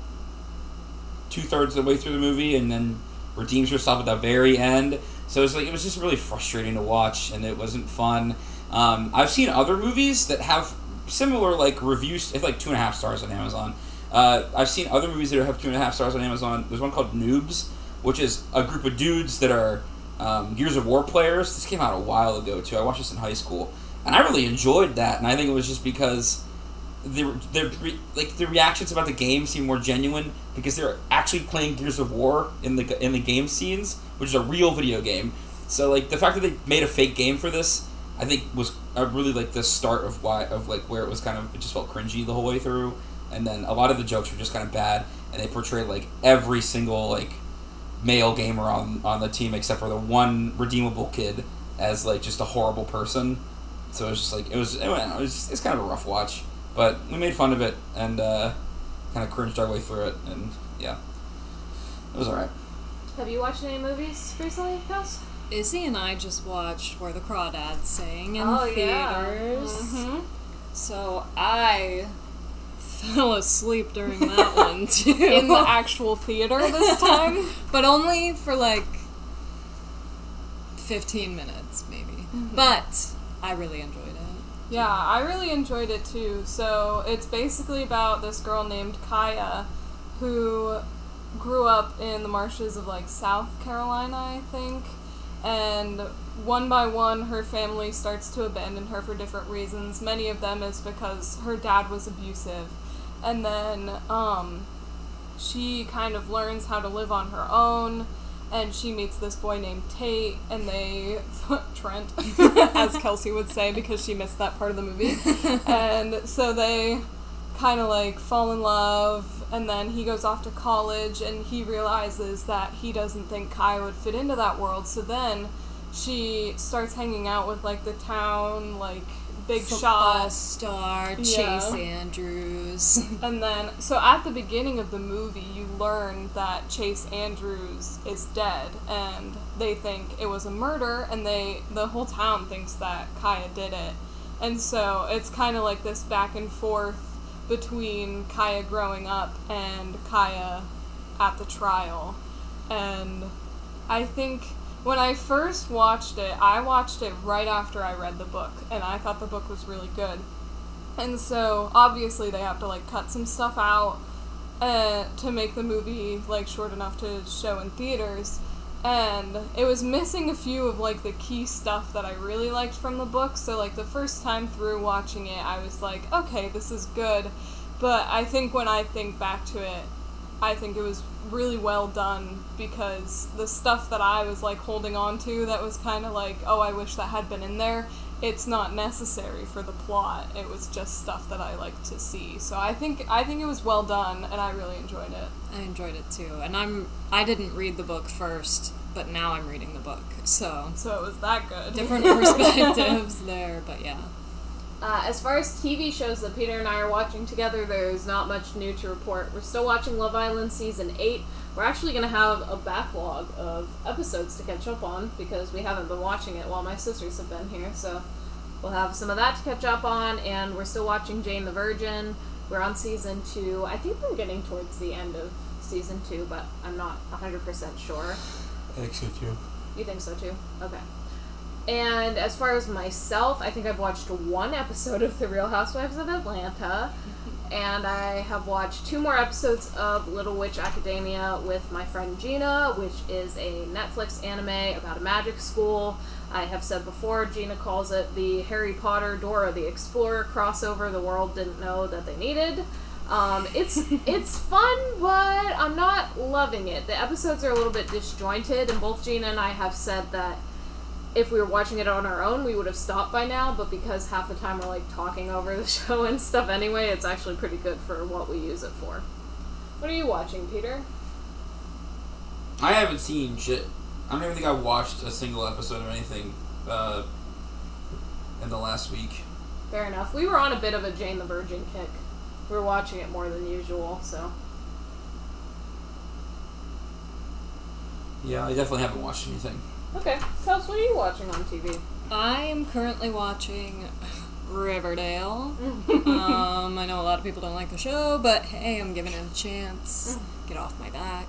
[1.30, 2.98] two thirds of the way through the movie, and then
[3.34, 4.98] redeems herself at the very end.
[5.26, 8.34] So it's like it was just really frustrating to watch, and it wasn't fun.
[8.70, 10.72] Um, I've seen other movies that have
[11.06, 12.32] similar like reviews.
[12.34, 13.74] It's like two and a half stars on Amazon.
[14.12, 16.66] Uh, I've seen other movies that have two and a half stars on Amazon.
[16.68, 17.68] There's one called Noobz,
[18.02, 19.82] which is a group of dudes that are
[20.18, 21.54] um, Gears of War players.
[21.54, 22.76] This came out a while ago too.
[22.76, 23.72] I watched this in high school,
[24.04, 25.18] and I really enjoyed that.
[25.18, 26.44] And I think it was just because
[27.04, 31.76] the the like the reactions about the game seem more genuine because they're actually playing
[31.76, 35.32] Gears of War in the in the game scenes, which is a real video game.
[35.68, 38.72] So like the fact that they made a fake game for this, I think was
[38.96, 41.60] uh, really like the start of why of like where it was kind of it
[41.60, 42.94] just felt cringy the whole way through,
[43.32, 45.86] and then a lot of the jokes were just kind of bad, and they portrayed
[45.86, 47.32] like every single like
[48.02, 51.44] male gamer on on the team except for the one redeemable kid
[51.78, 53.38] as like just a horrible person.
[53.92, 55.88] So it was just like it was it, went, it was it's kind of a
[55.88, 56.42] rough watch,
[56.76, 58.52] but we made fun of it and uh,
[59.12, 60.96] kind of cringed our way through it, and yeah,
[62.14, 62.50] it was alright.
[63.16, 65.18] Have you watched any movies recently, Kels?
[65.50, 69.24] Izzy and I just watched Where the Crawdads Sing in Oh, yeah.
[69.24, 69.70] theaters.
[69.72, 70.20] Mm-hmm.
[70.72, 72.06] So I
[73.00, 75.12] fell asleep during that one too.
[75.12, 77.46] In the actual theater this time.
[77.72, 78.86] but only for like
[80.76, 82.12] 15 minutes maybe.
[82.34, 82.56] Mm-hmm.
[82.56, 83.06] But
[83.42, 84.10] I really enjoyed it.
[84.70, 86.42] Yeah, I really enjoyed it too.
[86.44, 89.66] So it's basically about this girl named Kya
[90.20, 90.78] who
[91.38, 94.84] grew up in the marshes of like South Carolina, I think.
[95.42, 96.00] And
[96.44, 100.00] one by one, her family starts to abandon her for different reasons.
[100.00, 102.68] Many of them is because her dad was abusive.
[103.22, 104.66] And then um,
[105.38, 108.06] she kind of learns how to live on her own.
[108.52, 111.20] And she meets this boy named Tate, and they
[111.74, 112.12] Trent,
[112.74, 115.16] as Kelsey would say, because she missed that part of the movie.
[115.66, 117.00] and so they
[117.58, 121.62] kind of like fall in love, and then he goes off to college, and he
[121.62, 124.88] realizes that he doesn't think Kai would fit into that world.
[124.88, 125.46] So then
[125.92, 129.06] she starts hanging out with like the town, like
[129.50, 130.32] big Football shot.
[130.32, 131.16] star Yeah.
[131.58, 133.04] Chase Andrews.
[133.22, 138.26] And then, so at the beginning of the movie, you learn that Chase Andrews is
[138.26, 143.08] dead, and they think it was a murder, and they the whole town thinks that
[143.16, 143.94] Kya did it,
[144.40, 149.96] and so it's kind of like this back and forth between Kya growing up and
[150.06, 150.62] Kya
[151.18, 152.14] at the trial,
[152.70, 153.24] and
[153.88, 154.42] I think
[154.82, 158.82] when I first watched it, I watched it right after I read the book, and
[158.82, 160.20] I thought the book was really good.
[160.98, 163.98] And so obviously they have to like cut some stuff out
[164.60, 168.40] uh, to make the movie like short enough to show in theaters.
[168.82, 172.74] and it was missing a few of like the key stuff that I really liked
[172.74, 173.36] from the book.
[173.36, 177.26] So like the first time through watching it, I was like, okay, this is good.
[177.78, 179.84] But I think when I think back to it,
[180.42, 184.96] I think it was really well done because the stuff that I was like holding
[184.96, 187.86] on to that was kind of like, oh, I wish that had been in there.
[188.22, 190.26] It's not necessary for the plot.
[190.36, 192.38] It was just stuff that I like to see.
[192.38, 195.28] So I think I think it was well done and I really enjoyed it.
[195.54, 199.48] I enjoyed it too, and I'm I didn't read the book first, but now I'm
[199.48, 201.74] reading the book, so So it was that good.
[201.74, 203.62] different perspectives there.
[203.66, 203.98] But yeah,
[204.82, 208.28] Uh, as far as TV shows that Peter and I are watching together, there's not
[208.28, 209.30] much new to report.
[209.34, 211.20] We're still watching Love Island season 8.
[211.54, 215.60] We're actually going to have a backlog of episodes to catch up on because we
[215.60, 217.70] haven't been watching it while my sisters have been here.
[217.74, 218.02] So
[218.62, 221.52] we'll have some of that to catch up on, and we're still watching Jane the
[221.52, 222.16] Virgin.
[222.48, 223.66] We're on season 2.
[223.66, 228.12] I think we're getting towards the end of season 2, but I'm not 100% sure.
[228.12, 229.36] I think so too.
[229.76, 230.34] You think so too?
[230.62, 230.80] Okay.
[231.68, 235.96] And as far as myself, I think I've watched one episode of The Real Housewives
[235.96, 236.92] of Atlanta.
[237.52, 242.74] And I have watched two more episodes of Little Witch Academia with my friend Gina,
[242.78, 245.98] which is a Netflix anime about a magic school.
[246.32, 251.00] I have said before, Gina calls it the Harry Potter Dora the Explorer crossover the
[251.00, 252.64] world didn't know that they needed.
[253.08, 256.86] Um, it's it's fun, but I'm not loving it.
[256.86, 260.38] The episodes are a little bit disjointed, and both Gina and I have said that
[261.14, 263.54] if we were watching it on our own, we would have stopped by now.
[263.54, 267.04] But because half the time we're like talking over the show and stuff anyway, it's
[267.04, 269.02] actually pretty good for what we use it for.
[269.80, 270.82] What are you watching, Peter?
[272.62, 273.66] I haven't seen shit.
[274.08, 276.34] I don't even think I watched a single episode of anything
[276.68, 277.04] uh,
[278.42, 279.22] in the last week.
[279.70, 280.12] Fair enough.
[280.12, 281.88] We were on a bit of a Jane the Virgin kick.
[282.50, 284.32] We were watching it more than usual, so.
[288.24, 289.60] Yeah, I definitely haven't watched anything.
[289.96, 291.78] Okay, Kels, what are you watching on TV?
[292.10, 293.88] I am currently watching
[294.48, 295.56] Riverdale.
[296.06, 299.12] um, I know a lot of people don't like the show, but hey, I'm giving
[299.12, 300.16] it a chance.
[300.46, 301.26] Get off my back.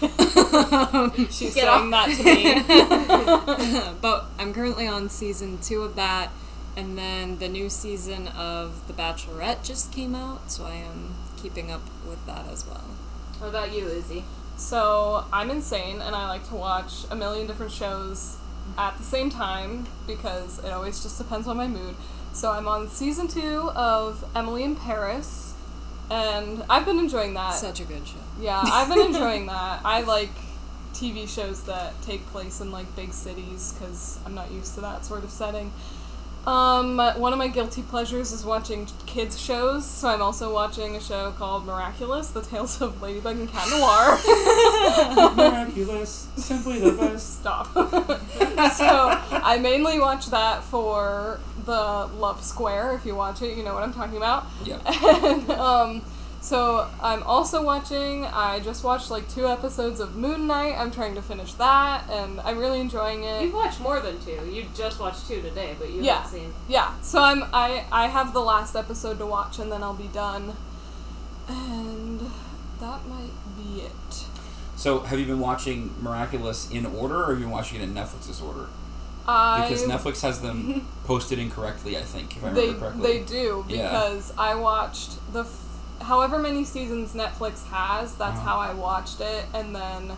[1.30, 3.94] She's Get saying off- that to me.
[4.00, 6.30] but I'm currently on season two of that,
[6.76, 11.70] and then the new season of The Bachelorette just came out, so I am keeping
[11.72, 12.84] up with that as well.
[13.38, 14.24] What about you, Izzy?
[14.56, 18.36] So I'm insane, and I like to watch a million different shows
[18.78, 21.94] at the same time because it always just depends on my mood.
[22.32, 25.54] So I'm on season two of Emily in Paris,
[26.10, 27.54] and I've been enjoying that.
[27.54, 28.16] Such a good show.
[28.40, 29.80] Yeah, I've been enjoying that.
[29.84, 30.30] I like
[30.92, 35.04] TV shows that take place in like big cities because I'm not used to that
[35.04, 35.72] sort of setting.
[36.46, 41.00] Um, one of my guilty pleasures is watching kids shows, so I'm also watching a
[41.00, 45.34] show called Miraculous: The Tales of Ladybug and Cat Noir.
[45.36, 47.40] Miraculous, simply the best.
[47.40, 47.72] Stop.
[47.74, 52.94] so I mainly watch that for the Love Square.
[52.94, 54.46] If you watch it, you know what I'm talking about.
[54.64, 54.82] Yep.
[54.86, 56.02] And um,
[56.46, 58.24] so I'm also watching.
[58.24, 60.74] I just watched like two episodes of Moon Knight.
[60.78, 63.42] I'm trying to finish that, and I'm really enjoying it.
[63.42, 64.38] You've watched more than two.
[64.50, 66.22] You just watched two today, but you Yeah.
[66.22, 66.54] haven't seen.
[66.68, 66.92] Yeah.
[67.02, 70.54] So I'm I I have the last episode to watch, and then I'll be done.
[71.48, 72.20] And
[72.80, 74.24] that might be it.
[74.76, 77.94] So, have you been watching Miraculous in order, or have you been watching it in
[77.94, 78.66] Netflix's order?
[79.28, 83.18] I Because Netflix has them posted incorrectly, I think, if I they remember correctly.
[83.20, 83.88] they do Yeah.
[83.88, 85.62] because I watched the f-
[86.00, 88.14] however many seasons Netflix has.
[88.16, 90.12] That's how I watched it, and then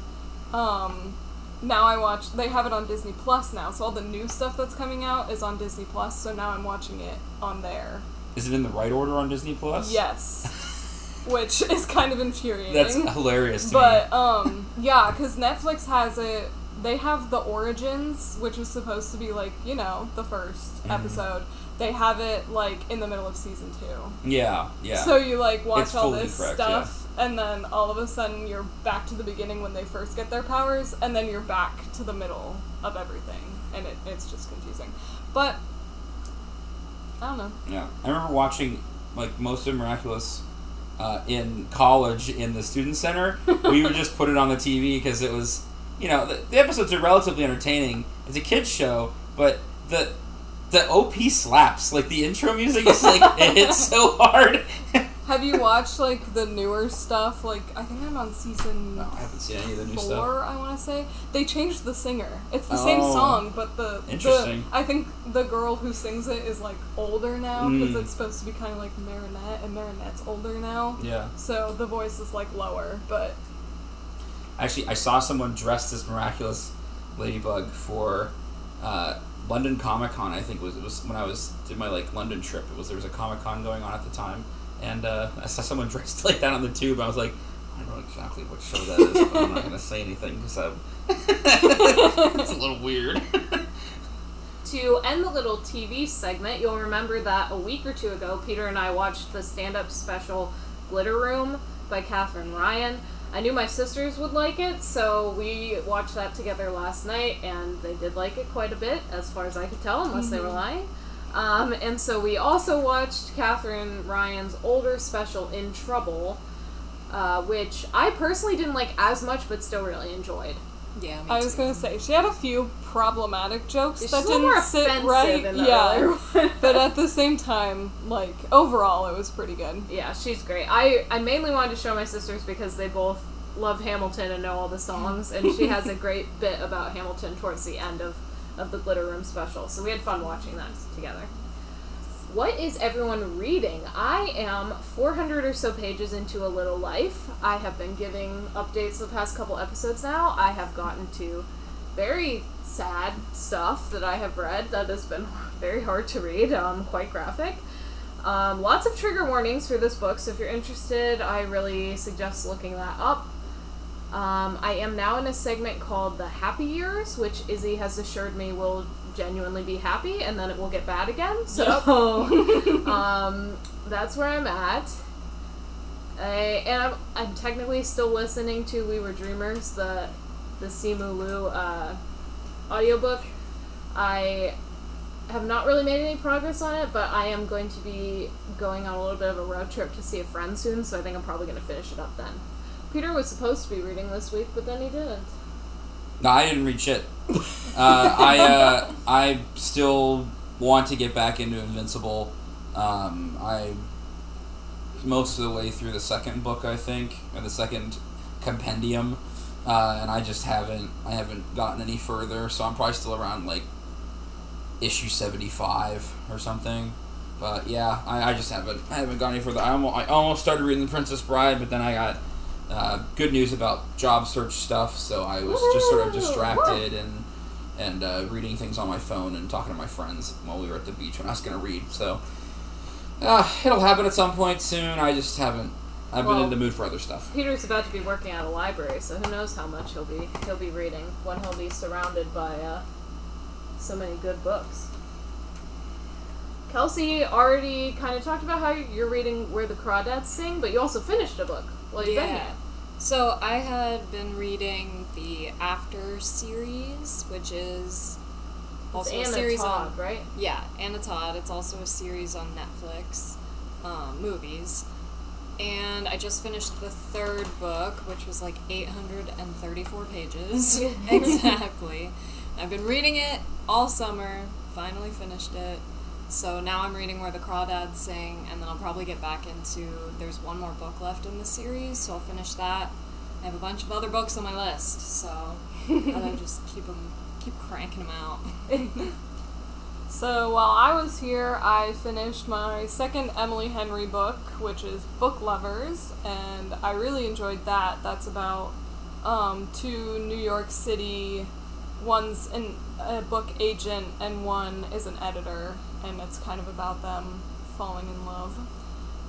[0.53, 1.14] um,
[1.62, 2.33] now I watch.
[2.33, 5.31] They have it on Disney Plus now, so all the new stuff that's coming out
[5.31, 6.19] is on Disney Plus.
[6.19, 8.03] So now I'm watching it on there.
[8.37, 9.93] Is it in the right order on Disney Plus?
[9.93, 12.75] Yes, which is kind of infuriating.
[12.75, 14.12] That's hilarious to But me.
[14.17, 16.49] um, yeah, because Netflix has it.
[16.81, 20.91] They have the origins, which is supposed to be like you know the 1st Mhm.
[20.95, 21.43] episode.
[21.79, 24.29] They have it like in the middle of season two.
[24.29, 24.97] Yeah, yeah.
[24.97, 28.47] So you like watch It's all this correct, stuff, and then all of a sudden
[28.49, 31.93] you're back to the beginning when they first get their powers, and then you're back
[31.93, 33.41] to the middle of everything,
[33.75, 34.93] and it, it's just confusing.
[35.33, 35.57] But
[37.23, 37.53] I don't know.
[37.69, 38.83] Yeah, I remember watching
[39.14, 40.43] like most of Miraculous
[40.99, 43.38] uh, in college in the student center.
[43.64, 45.64] we would just put it on the TV because it was,
[46.01, 48.05] you know, the, the episodes are relatively entertaining.
[48.27, 50.12] It's a kids show, but the
[50.70, 51.92] the OP slaps.
[51.92, 54.64] Like the intro music is like it hits so hard.
[55.26, 57.44] Have you watched like the newer stuff?
[57.44, 60.04] Like I think I'm on season no, I haven't seen any of the new four.
[60.04, 60.48] stuff.
[60.48, 62.40] I want to say they changed the singer.
[62.50, 63.12] It's the same Oh.
[63.12, 64.64] song, but the Interesting.
[64.70, 68.00] The, I think the girl who sings it is like older now because Mm.
[68.00, 70.96] it's supposed to be kind of like Marinette, and Marinette's older now.
[71.02, 71.28] Yeah.
[71.37, 73.35] So the voice is like lower, but
[74.59, 76.72] Actually, I saw someone dressed as Miraculous
[77.16, 78.31] Ladybug for
[78.83, 80.32] uh, London Comic Con.
[80.32, 82.64] I think was it was when I was did my like London trip.
[82.70, 84.44] It was there was a Comic Con going on at the time,
[84.82, 87.00] and uh, I saw someone dressed like that on the tube.
[87.00, 87.32] I was like,
[87.76, 90.56] I don't know exactly what show that is, but I'm not gonna say anything because
[91.08, 93.22] it's a little weird.
[94.66, 98.66] To end the little TV segment, you'll remember that a week or two ago, Peter
[98.66, 100.52] and I watched the stand up special
[100.90, 101.58] Glitter Room
[101.88, 103.00] by Katherine Ryan.
[103.33, 107.81] I knew my sisters would like it, so we watched that together last night, and
[107.83, 110.41] they did like it quite a bit, as far as I could tell, unless they
[110.41, 110.88] were lying.
[111.35, 116.38] Um, and so we also watched Katherine Ryan's older special, In Trouble,
[117.12, 120.57] uh, which I personally didn't like as much, but still really enjoyed.
[121.00, 121.62] Yeah, I was too.
[121.62, 125.04] gonna say she had a few problematic jokes She's that a little more didn't sit
[125.04, 125.54] right.
[125.54, 126.18] yeah,
[126.61, 129.82] but at the same time, like overall, it was pretty good.
[129.90, 130.66] Yeah, she's great.
[130.68, 133.22] I, I mainly wanted to show my sisters because they both
[133.56, 137.37] love Hamilton and know all the songs, and she has a great bit about Hamilton
[137.37, 138.16] towards the end of,
[138.56, 139.68] of the Glitter Room special.
[139.68, 141.22] So we had fun watching that together.
[142.35, 143.81] What is everyone reading?
[143.95, 147.27] I am 400 or so pages into A Little Life.
[147.43, 150.35] I have been giving updates the past couple episodes now.
[150.38, 151.47] I have gotten to
[151.97, 155.27] very sad stuff that I have read that has been
[155.59, 157.57] very hard to read, um, quite graphic.
[158.25, 162.47] Um, lots of trigger warnings for this book, so if you're interested, I really suggest
[162.47, 163.27] looking that up.
[164.12, 168.37] Um, I am now in a segment called the Happy Years, which Izzy has assured
[168.37, 168.87] me will
[169.18, 171.46] genuinely be happy, and then it will get bad again.
[171.46, 171.66] So
[172.87, 173.57] um,
[173.88, 174.90] that's where I'm at.
[176.18, 180.09] I, and I'm, I'm technically still listening to We Were Dreamers, the
[180.61, 181.96] the Simu Liu uh,
[182.70, 183.20] audiobook.
[183.94, 184.54] I
[185.31, 188.87] have not really made any progress on it, but I am going to be going
[188.87, 191.02] on a little bit of a road trip to see a friend soon, so I
[191.02, 192.33] think I'm probably going to finish it up then.
[192.92, 195.22] Peter was supposed to be reading this week, but then he didn't.
[196.20, 197.04] No, I didn't read shit.
[197.76, 200.26] Uh, I uh, I still
[200.59, 202.33] want to get back into Invincible.
[202.74, 203.74] Um, I
[205.04, 207.98] most of the way through the second book, I think, or the second
[208.40, 209.16] compendium,
[209.66, 212.48] uh, and I just haven't I haven't gotten any further.
[212.48, 213.62] So I'm probably still around like
[214.81, 216.92] issue seventy five or something.
[217.38, 219.61] But yeah, I, I just haven't I haven't gone any further.
[219.61, 222.18] I almost, I almost started reading The Princess Bride, but then I got
[222.70, 227.24] uh, good news about job search stuff, so I was just sort of distracted and
[227.78, 230.74] and uh, reading things on my phone and talking to my friends while we were
[230.74, 231.90] at the beach when I was gonna read.
[231.90, 232.20] So
[233.22, 234.98] uh, it'll happen at some point soon.
[234.98, 235.72] I just haven't.
[236.12, 237.33] I've Well- been in the mood for other stuff.
[237.35, 240.28] Peter's about to be working at a library, so who knows how much he'll be
[240.44, 242.83] he'll be reading when he'll be surrounded by uh,
[243.78, 244.88] so many good books.
[246.72, 250.81] Kelsey already kind of talked about how you're reading Where the Crawdads Sing, but you
[250.81, 252.53] also finished a book been Yeah.
[252.98, 258.18] So I had been reading the After series, which is
[258.92, 260.20] also it's a Anna series Todd, on right?
[260.37, 261.37] yeah Anna Todd.
[261.37, 263.35] It's also a series on Netflix,
[263.85, 264.85] um, movies.
[265.61, 270.81] And I just finished the third book, which was like 834 pages.
[271.11, 272.11] exactly.
[272.59, 274.42] I've been reading it all summer,
[274.74, 275.79] finally finished it.
[276.29, 279.88] So now I'm reading Where the Crawdads Sing, and then I'll probably get back into.
[280.19, 282.91] There's one more book left in the series, so I'll finish that.
[283.43, 285.57] I have a bunch of other books on my list, so
[285.88, 288.41] I'll just keep them, keep cranking them out.
[290.09, 295.43] So while I was here, I finished my second Emily Henry book, which is Book
[295.43, 298.03] Lovers, and I really enjoyed that.
[298.03, 298.73] That's about
[299.23, 301.47] um, two New York City,
[302.04, 307.02] one's an, a book agent and one is an editor, and it's kind of about
[307.02, 307.42] them
[307.76, 308.58] falling in love.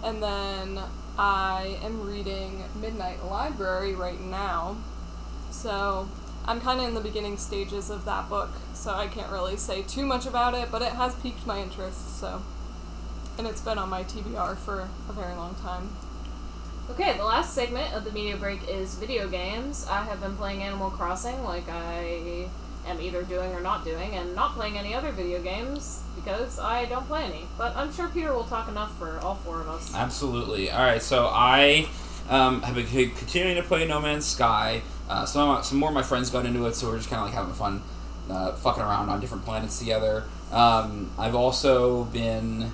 [0.03, 0.79] And then
[1.17, 4.77] I am reading Midnight Library right now.
[5.51, 6.07] So
[6.45, 9.81] I'm kind of in the beginning stages of that book, so I can't really say
[9.81, 12.41] too much about it, but it has piqued my interest, so.
[13.37, 15.89] And it's been on my TBR for a very long time.
[16.89, 19.85] Okay, the last segment of the media break is video games.
[19.89, 22.49] I have been playing Animal Crossing like I
[22.87, 26.85] am either doing or not doing, and not playing any other video games because I
[26.85, 27.45] don't play any.
[27.59, 29.93] But I'm sure Peter will talk enough for all four of us.
[29.93, 30.71] Absolutely.
[30.71, 31.01] All right.
[31.01, 31.87] So I
[32.27, 34.81] um, have been continuing to play No Man's Sky.
[35.07, 37.27] Uh, some some more of my friends got into it, so we're just kind of
[37.27, 37.83] like having fun,
[38.31, 40.23] uh, fucking around on different planets together.
[40.51, 42.71] Um, I've also been.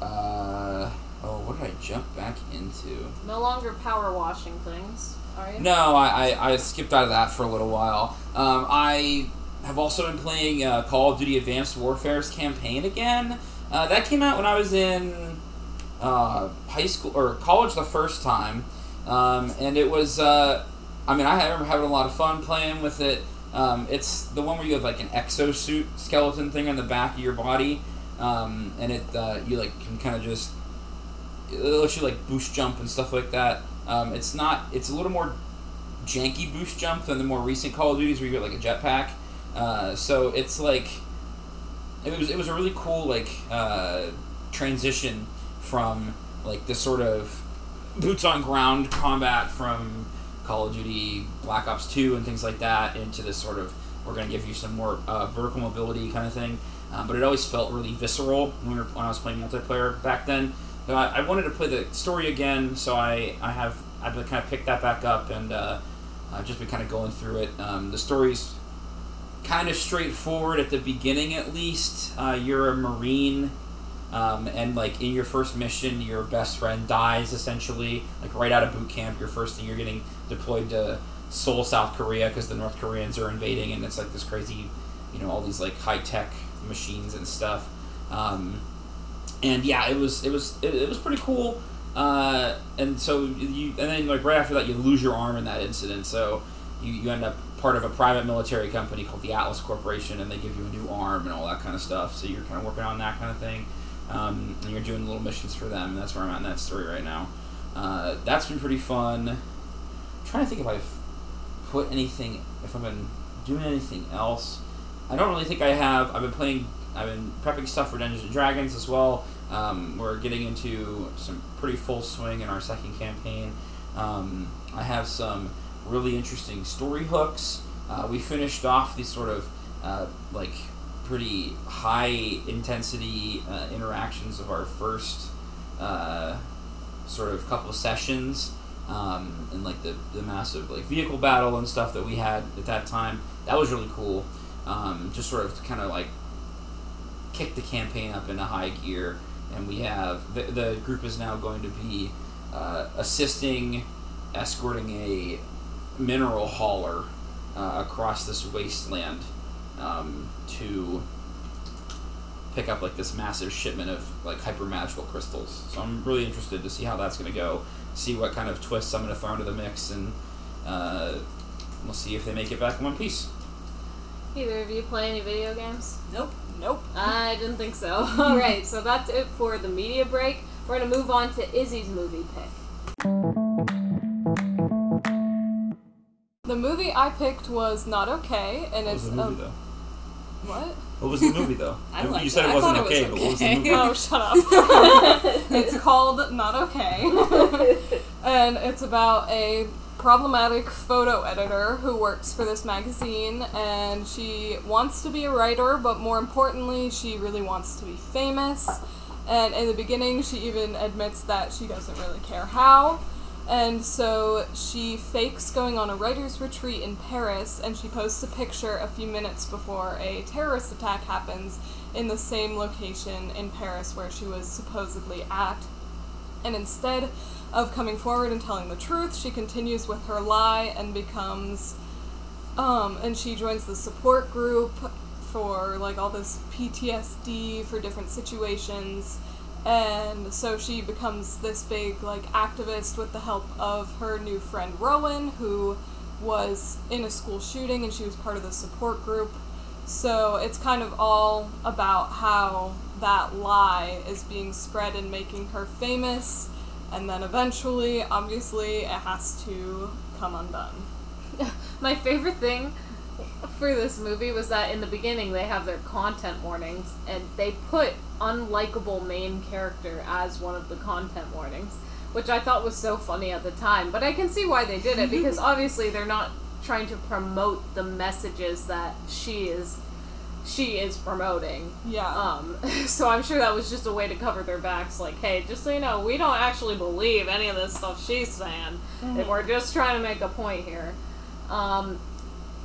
[0.00, 0.90] Uh,
[1.24, 3.06] oh, what did I jump back into?
[3.26, 5.60] No longer power washing things, are you?
[5.60, 8.16] No, I, I, I skipped out of that for a little while.
[8.34, 9.30] Um, I
[9.64, 13.38] have also been playing uh, Call of Duty Advanced Warfare's campaign again.
[13.72, 15.40] Uh, that came out when I was in
[16.00, 18.64] uh, high school or college the first time,
[19.06, 20.64] um, and it was uh,
[21.06, 23.22] I mean, I remember having a lot of fun playing with it.
[23.52, 27.14] Um, it's the one where you have like an exosuit skeleton thing on the back
[27.14, 27.80] of your body,
[28.18, 30.50] um, and it uh, you like can kind of just
[31.54, 33.62] it lets you like boost jump and stuff like that.
[33.86, 34.66] Um, it's not.
[34.72, 35.34] It's a little more
[36.06, 38.62] janky boost jump than the more recent Call of Duties where you get like a
[38.62, 39.10] jetpack.
[39.54, 40.88] Uh, so it's like
[42.04, 44.06] it was it was a really cool like uh,
[44.52, 45.26] transition
[45.60, 47.42] from like this sort of
[47.96, 50.06] boots on ground combat from
[50.44, 53.72] Call of Duty Black Ops Two and things like that into this sort of
[54.04, 56.58] we're going to give you some more uh, vertical mobility kind of thing.
[56.92, 60.00] Um, but it always felt really visceral when, we were, when I was playing multiplayer
[60.02, 60.52] back then.
[60.88, 64.50] I, I wanted to play the story again, so I, I have I've kind of
[64.50, 65.78] picked that back up and uh,
[66.32, 67.50] I've just been kind of going through it.
[67.58, 68.54] Um, the story's
[69.44, 72.12] kind of straightforward at the beginning, at least.
[72.18, 73.50] Uh, you're a marine,
[74.12, 78.62] um, and like in your first mission, your best friend dies essentially, like right out
[78.62, 79.18] of boot camp.
[79.18, 80.98] Your first thing, you're getting deployed to
[81.30, 84.68] Seoul, South Korea, because the North Koreans are invading, and it's like this crazy,
[85.12, 86.32] you know, all these like high tech
[86.68, 87.68] machines and stuff.
[88.10, 88.60] Um,
[89.42, 91.60] and yeah, it was it was it, it was pretty cool.
[91.96, 95.44] Uh, and so you and then like right after that, you lose your arm in
[95.44, 96.06] that incident.
[96.06, 96.42] So
[96.82, 100.30] you, you end up part of a private military company called the Atlas Corporation, and
[100.30, 102.14] they give you a new arm and all that kind of stuff.
[102.14, 103.66] So you're kind of working on that kind of thing,
[104.10, 105.96] um, and you're doing little missions for them.
[105.96, 107.28] That's where I'm at in that story right now.
[107.74, 109.28] Uh, that's been pretty fun.
[109.28, 109.38] I'm
[110.26, 110.90] trying to think if I've
[111.70, 113.08] put anything, if I've been
[113.44, 114.60] doing anything else.
[115.10, 116.14] I don't really think I have.
[116.14, 116.66] I've been playing.
[116.94, 119.24] I've been prepping stuff for Dungeons and Dragons as well.
[119.50, 123.52] Um, we're getting into some pretty full swing in our second campaign.
[123.96, 125.50] Um, I have some
[125.86, 127.62] really interesting story hooks.
[127.88, 129.48] Uh, we finished off these sort of
[129.82, 130.52] uh, like
[131.04, 135.30] pretty high intensity uh, interactions of our first
[135.78, 136.36] uh,
[137.06, 138.52] sort of couple of sessions
[138.88, 142.66] um, and like the, the massive like vehicle battle and stuff that we had at
[142.66, 143.20] that time.
[143.46, 144.24] That was really cool.
[144.66, 146.06] Um, just sort of kind of like
[147.34, 149.18] kick the campaign up into high gear
[149.54, 152.10] and we have the, the group is now going to be
[152.52, 153.84] uh, assisting
[154.34, 155.38] escorting a
[155.98, 157.04] mineral hauler
[157.56, 159.20] uh, across this wasteland
[159.78, 161.02] um, to
[162.54, 165.64] pick up like this massive shipment of like hyper magical crystals.
[165.70, 167.62] So I'm really interested to see how that's going to go.
[167.94, 170.12] See what kind of twists I'm going to throw into the mix, and
[170.66, 171.14] uh,
[171.84, 173.28] we'll see if they make it back in one piece.
[174.36, 175.98] Either of you play any video games?
[176.12, 176.32] Nope.
[176.60, 176.82] Nope.
[176.96, 178.08] I didn't think so.
[178.18, 180.38] All right, so that's it for the media break.
[180.66, 182.48] We're gonna move on to Izzy's movie pick.
[186.44, 189.52] The movie I picked was Not Okay, and What it's was the movie a- though?
[190.46, 190.66] what?
[191.00, 191.76] What was the movie though?
[191.92, 192.50] I you liked said it.
[192.50, 193.70] it wasn't thought it was okay, but what was the movie?
[193.72, 194.34] Oh, shut up.
[195.50, 197.78] it's called Not Okay.
[198.24, 199.66] and it's about a
[200.04, 205.78] problematic photo editor who works for this magazine and she wants to be a writer,
[205.78, 208.68] but more importantly, she really wants to be famous.
[209.26, 213.00] And in the beginning, she even admits that she doesn't really care how.
[213.48, 218.26] And so she fakes going on a writer's retreat in Paris and she posts a
[218.26, 221.58] picture a few minutes before a terrorist attack happens
[221.94, 225.64] in the same location in Paris where she was supposedly at.
[226.44, 227.08] And instead
[227.54, 231.74] of coming forward and telling the truth, she continues with her lie and becomes
[232.58, 234.72] um and she joins the support group
[235.32, 239.18] for like all this PTSD for different situations.
[239.64, 244.78] And so she becomes this big like activist with the help of her new friend
[244.80, 245.76] Rowan who
[246.20, 249.32] was in a school shooting and she was part of the support group.
[249.86, 255.66] So it's kind of all about how that lie is being spread and making her
[255.66, 256.48] famous,
[256.94, 260.74] and then eventually, obviously, it has to come undone.
[261.80, 262.72] My favorite thing
[263.58, 267.52] for this movie was that in the beginning they have their content warnings and they
[267.70, 271.74] put unlikable main character as one of the content warnings,
[272.12, 273.90] which I thought was so funny at the time.
[273.90, 276.30] But I can see why they did it because obviously they're not
[276.64, 279.78] trying to promote the messages that she is
[280.44, 281.72] she is promoting.
[281.86, 282.06] Yeah.
[282.06, 285.44] Um, so I'm sure that was just a way to cover their backs, like, hey,
[285.48, 288.80] just so you know, we don't actually believe any of this stuff she's saying.
[289.02, 290.94] And we're just trying to make a point here.
[291.50, 291.98] Um,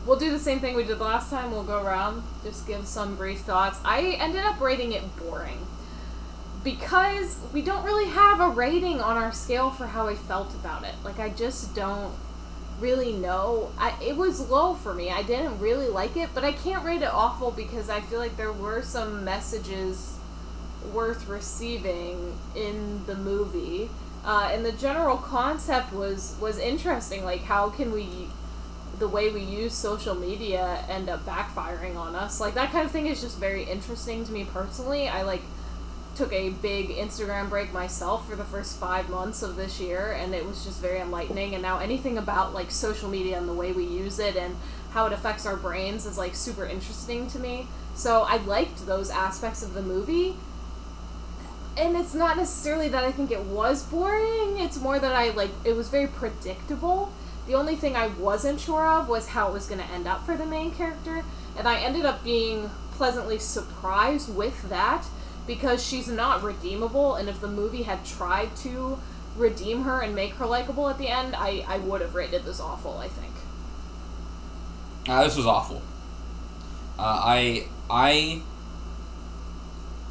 [0.05, 1.51] we'll do the same thing we did last time.
[1.51, 3.79] We'll go around, just give some brief thoughts.
[3.83, 5.65] I ended up rating it boring.
[6.61, 10.83] Because we don't really have a rating on our scale for how I felt about
[10.83, 10.93] it.
[11.05, 12.13] Like, I just don't
[12.81, 13.71] really know.
[13.77, 15.11] I, it was low for me.
[15.11, 18.37] I didn't really like it, but I can't rate it awful because I feel like
[18.37, 20.17] there were some messages
[20.93, 23.89] worth receiving in the movie.
[24.23, 27.23] uh, and the general concept was was interesting.
[27.23, 28.29] Like, how can we,
[28.97, 32.39] the way we use social media, end up backfiring on us?
[32.39, 35.07] Like that kind of thing is just very interesting to me personally.
[35.07, 35.41] I like
[36.19, 40.35] took a big Instagram break myself for the first five months of this year, and
[40.35, 41.53] it was just very enlightening.
[41.53, 44.57] And now anything about like social media and the way we use it and
[44.91, 47.69] how it affects our brains is like super interesting to me.
[47.95, 50.35] So I liked those aspects of the movie.
[51.77, 55.51] And it's not necessarily that I think it was boring, it's more that I like
[55.63, 57.13] it was very predictable.
[57.47, 60.25] The only thing I wasn't sure of was how it was going to end up
[60.25, 61.23] for the main character,
[61.57, 65.05] and I ended up being pleasantly surprised with that
[65.49, 68.99] because she's not redeemable and if the movie had tried to
[69.35, 72.59] redeem her and make her likable at the end, I, I would have rated this
[72.59, 73.33] awful, I think.
[75.07, 75.81] Uh, this was awful.
[76.99, 78.43] Uh, I I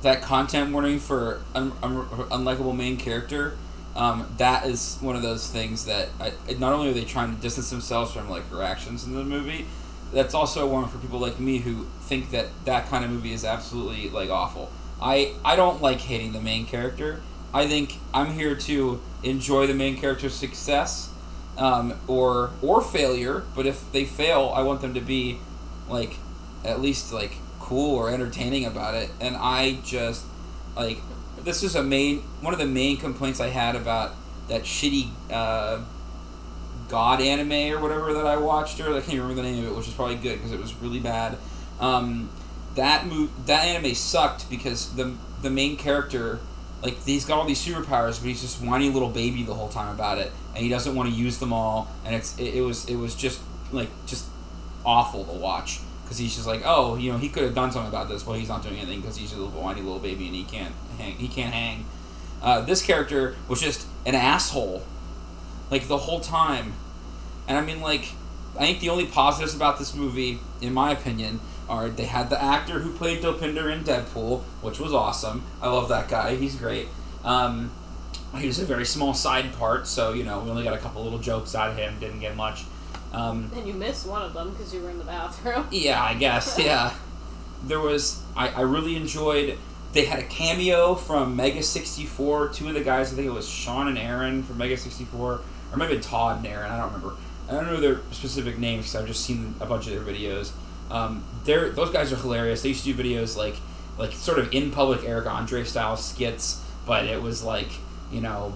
[0.03, 3.57] that content warning for un, un, unlikable main character.
[3.95, 7.41] Um, that is one of those things that I, not only are they trying to
[7.41, 9.67] distance themselves from like her actions in the movie,
[10.13, 13.45] that's also one for people like me who think that that kind of movie is
[13.45, 14.73] absolutely like awful.
[15.01, 17.21] I I don't like hating the main character.
[17.53, 21.11] I think I'm here to enjoy the main character's success
[21.57, 23.45] um, or or failure.
[23.55, 25.39] But if they fail, I want them to be
[25.89, 26.17] like
[26.65, 29.11] at least like cool or entertaining about it.
[29.21, 30.25] And I just
[30.77, 31.01] like
[31.45, 34.15] this is a main one of the main complaints I had about
[34.49, 35.85] that shitty uh,
[36.89, 38.81] God anime or whatever that I watched.
[38.81, 40.75] Or I can't remember the name of it, which is probably good because it was
[40.75, 41.39] really bad.
[41.81, 42.31] Um,
[42.79, 46.41] that mo- that anime sucked because the the main character
[46.83, 49.93] like he's got all these superpowers, but he's just whiny little baby the whole time
[49.93, 52.89] about it, and he doesn't want to use them all, and it's it, it was
[52.89, 53.41] it was just
[53.73, 54.27] like just
[54.87, 57.89] awful to watch because he's just like oh you know he could have done something
[57.89, 60.37] about this, well he's not doing anything because he's a little whiny little baby and
[60.37, 61.85] he can't hang he can't hang.
[62.41, 64.85] Uh, this character was just an asshole,
[65.73, 66.75] like the whole time,
[67.49, 68.13] and I mean like
[68.55, 72.43] I think the only positives about this movie, in my opinion, are they had the
[72.43, 75.45] actor who played Dopinder in Deadpool, which was awesome.
[75.61, 76.37] I love that guy.
[76.37, 76.89] He's great.
[77.25, 77.71] Um,
[78.37, 81.03] he was a very small side part, so you know we only got a couple
[81.03, 81.99] little jokes out of him.
[82.01, 82.65] Didn't get much.
[83.13, 85.67] Um, And you missed one of them because you were in the bathroom.
[85.71, 86.59] yeah, I guess.
[86.59, 86.93] Yeah,
[87.65, 88.23] there was.
[88.37, 89.59] I, I really enjoyed.
[89.95, 92.49] They had a cameo from Mega sixty four.
[92.49, 95.41] Two of the guys, I think it was Sean and Aaron from Mega sixty four,
[95.73, 96.71] or maybe Todd and Aaron.
[96.71, 97.17] I don't remember.
[97.49, 100.53] I don't know their specific names because I've just seen a bunch of their videos.
[100.91, 102.63] Um, they're those guys are hilarious.
[102.63, 103.57] They used to do videos like
[103.99, 107.71] like sort of in public Eric Andre style skits, but it was like
[108.13, 108.55] you know,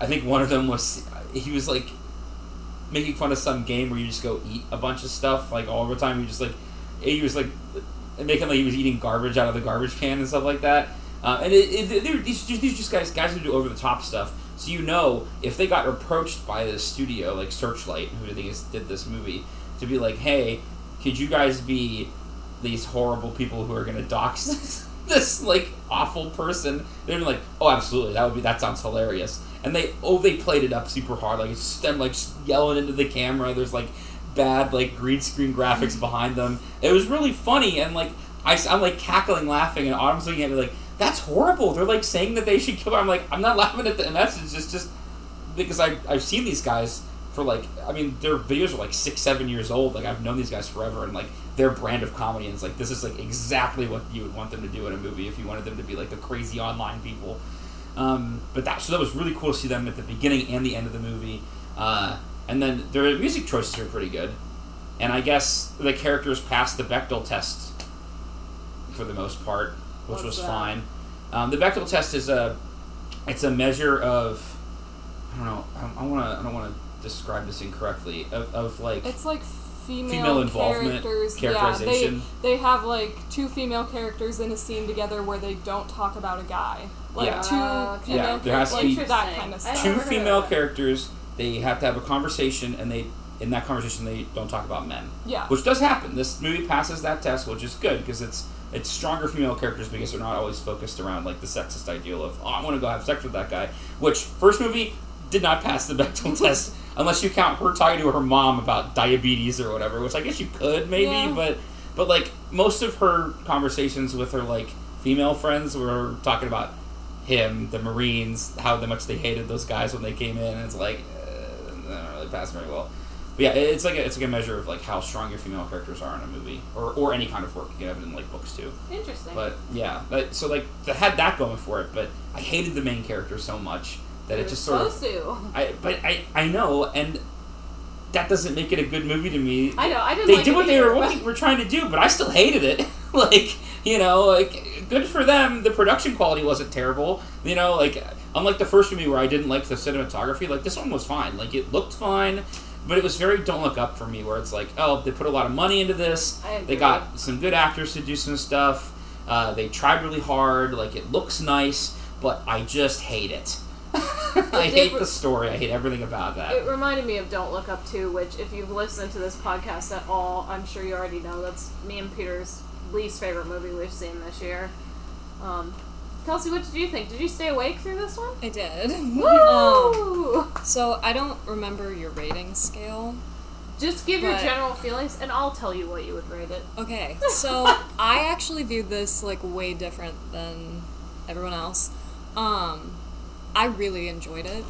[0.00, 1.86] I think one of them was he was like
[2.90, 5.68] making fun of some game where you just go eat a bunch of stuff like
[5.68, 6.20] all the time.
[6.20, 6.52] You just like
[7.00, 7.46] he was like
[8.18, 10.88] making like he was eating garbage out of the garbage can and stuff like that.
[11.22, 14.32] Uh, and it, it, these these just guys guys who do over the top stuff.
[14.60, 18.48] So you know if they got approached by the studio like Searchlight, who I think
[18.48, 19.42] is, did this movie,
[19.78, 20.60] to be like, hey,
[21.02, 22.10] could you guys be
[22.60, 26.84] these horrible people who are gonna dox this, this like awful person?
[27.06, 29.42] They're like, oh, absolutely, that would be that sounds hilarious.
[29.64, 32.12] And they oh they played it up super hard, like it's them like
[32.44, 33.54] yelling into the camera.
[33.54, 33.88] There's like
[34.34, 36.60] bad like green screen graphics behind them.
[36.82, 38.10] It was really funny and like
[38.44, 41.72] I, I'm like cackling laughing and Autumn's looking at me like that's horrible.
[41.72, 42.98] They're like saying that they should kill her.
[42.98, 44.56] I'm like I'm not laughing at the message.
[44.56, 44.88] It's just
[45.56, 49.20] because I I've seen these guys for like I mean their videos are like six
[49.20, 49.94] seven years old.
[49.94, 51.26] Like I've known these guys forever and like
[51.56, 54.60] their brand of comedy is like this is like exactly what you would want them
[54.62, 57.00] to do in a movie if you wanted them to be like the crazy online
[57.00, 57.40] people.
[57.96, 60.64] Um, but that so that was really cool to see them at the beginning and
[60.64, 61.42] the end of the movie.
[61.78, 64.30] Uh, and then their music choices are pretty good.
[65.00, 67.84] And I guess the characters passed the Bechdel test
[68.92, 69.74] for the most part,
[70.10, 70.46] which What's was that?
[70.46, 70.82] fine.
[71.32, 72.56] Um, the Bechdel test is a
[73.26, 74.56] it's a measure of
[75.32, 78.54] I don't know I, I want to I don't want to describe this incorrectly of,
[78.54, 81.36] of like It's like female, Female involvement, characters.
[81.36, 82.14] characterization.
[82.16, 85.88] Yeah, they, they have like two female characters in a scene together where they don't
[85.88, 86.88] talk about a guy.
[87.14, 87.42] Like Yeah.
[87.42, 88.16] two Ah, okay.
[88.16, 89.82] Yeah, there has to like be- that kind of I stuff.
[89.82, 91.10] two heard of female characters.
[91.36, 93.06] They have to have a conversation, and they
[93.40, 95.08] in that conversation they don't talk about men.
[95.24, 95.46] Yeah.
[95.48, 96.14] which does happen.
[96.14, 100.12] This movie passes that test, which is good because it's it's stronger female characters because
[100.12, 102.88] they're not always focused around like the sexist ideal of oh I want to go
[102.88, 103.68] have sex with that guy.
[103.98, 104.94] Which first movie
[105.30, 108.94] did not pass the Bechdel test unless you count her talking to her mom about
[108.94, 111.32] diabetes or whatever, which I guess you could maybe, Yeah.
[111.34, 111.58] but
[111.96, 114.68] but like most of her conversations with her like
[115.02, 116.74] female friends were talking about
[117.26, 120.74] him, the Marines, how much they hated those guys when they came in, and it's
[120.76, 121.28] like uh,
[121.88, 122.90] that don't really pass very well.
[123.40, 125.64] But yeah, it's like a, it's like a measure of like how strong your female
[125.66, 127.70] characters are in a movie or, or any kind of work.
[127.72, 128.70] You can have it in like books too.
[128.90, 129.34] Interesting.
[129.34, 131.88] But yeah, that, so like they had that going for it.
[131.94, 135.00] But I hated the main character so much that it You're just sort of.
[135.00, 135.36] to.
[135.54, 137.18] I but I I know, and
[138.12, 139.72] that doesn't make it a good movie to me.
[139.78, 140.00] I know.
[140.00, 140.26] I didn't.
[140.28, 142.30] they like did it what they were but- were trying to do, but I still
[142.30, 142.86] hated it.
[143.12, 145.62] like you know, like good for them.
[145.62, 147.22] The production quality wasn't terrible.
[147.44, 150.76] You know, like unlike the first movie where I didn't like the cinematography, like this
[150.76, 151.36] one was fine.
[151.36, 152.44] Like it looked fine,
[152.86, 154.22] but it was very don't look up for me.
[154.24, 156.42] Where it's like, oh, they put a lot of money into this.
[156.66, 158.92] They got some good actors to do some stuff.
[159.28, 160.72] Uh, they tried really hard.
[160.72, 163.58] Like it looks nice, but I just hate it.
[163.94, 165.48] I did hate re- the story.
[165.48, 166.54] I hate everything about that.
[166.54, 169.94] It reminded me of Don't Look Up too, which if you've listened to this podcast
[169.96, 172.62] at all, I'm sure you already know that's me and Peter's
[172.92, 174.70] least favorite movie we've seen this year.
[175.42, 175.74] Um,
[176.26, 177.08] Kelsey, what did you think?
[177.08, 178.36] Did you stay awake through this one?
[178.42, 178.90] I did.
[179.20, 183.14] Um, so I don't remember your rating scale.
[183.78, 186.62] Just give your general feelings, and I'll tell you what you would rate it.
[186.76, 187.64] Okay, so
[187.98, 190.82] I actually viewed this like way different than
[191.28, 191.90] everyone else.
[192.36, 192.92] Um,
[193.56, 194.64] I really enjoyed it.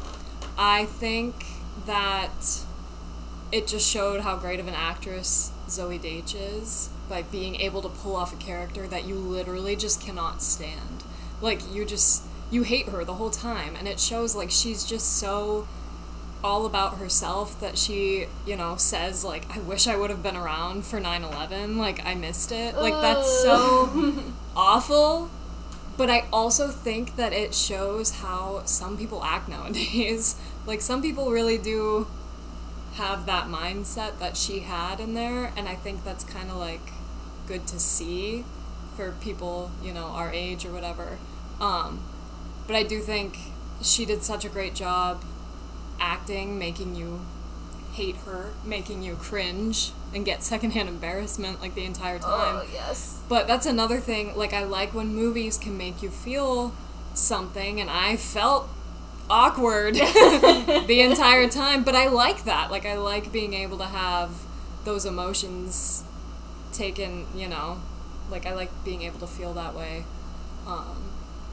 [0.57, 1.45] I think
[1.85, 2.63] that
[3.51, 7.89] it just showed how great of an actress Zoey Deutch is by being able to
[7.89, 11.03] pull off a character that you literally just cannot stand.
[11.41, 15.17] Like you just you hate her the whole time, and it shows like she's just
[15.17, 15.67] so
[16.43, 20.35] all about herself that she, you know, says like I wish I would have been
[20.35, 22.75] around for 9/11, like I missed it.
[22.75, 24.13] Like that's so
[24.55, 25.29] awful.
[25.97, 30.35] But I also think that it shows how some people act nowadays.
[30.63, 32.05] Like some people really do
[32.93, 36.91] have that mindset that she had in there and I think that's kind of like
[37.47, 38.45] good to see
[38.95, 41.17] for people, you know, our age or whatever.
[41.61, 42.03] Um
[42.67, 43.37] but I do think
[43.81, 45.23] she did such a great job
[45.99, 47.21] acting, making you
[47.93, 52.57] hate her, making you cringe and get secondhand embarrassment like the entire time.
[52.57, 53.19] Oh yes.
[53.29, 54.35] But that's another thing.
[54.35, 56.73] Like, I like when movies can make you feel
[57.13, 58.67] something, and I felt
[59.29, 61.83] awkward the entire time.
[61.83, 62.71] But I like that.
[62.71, 64.31] Like, I like being able to have
[64.83, 66.03] those emotions
[66.73, 67.79] taken, you know,
[68.29, 70.05] like, I like being able to feel that way.
[70.67, 71.00] Um,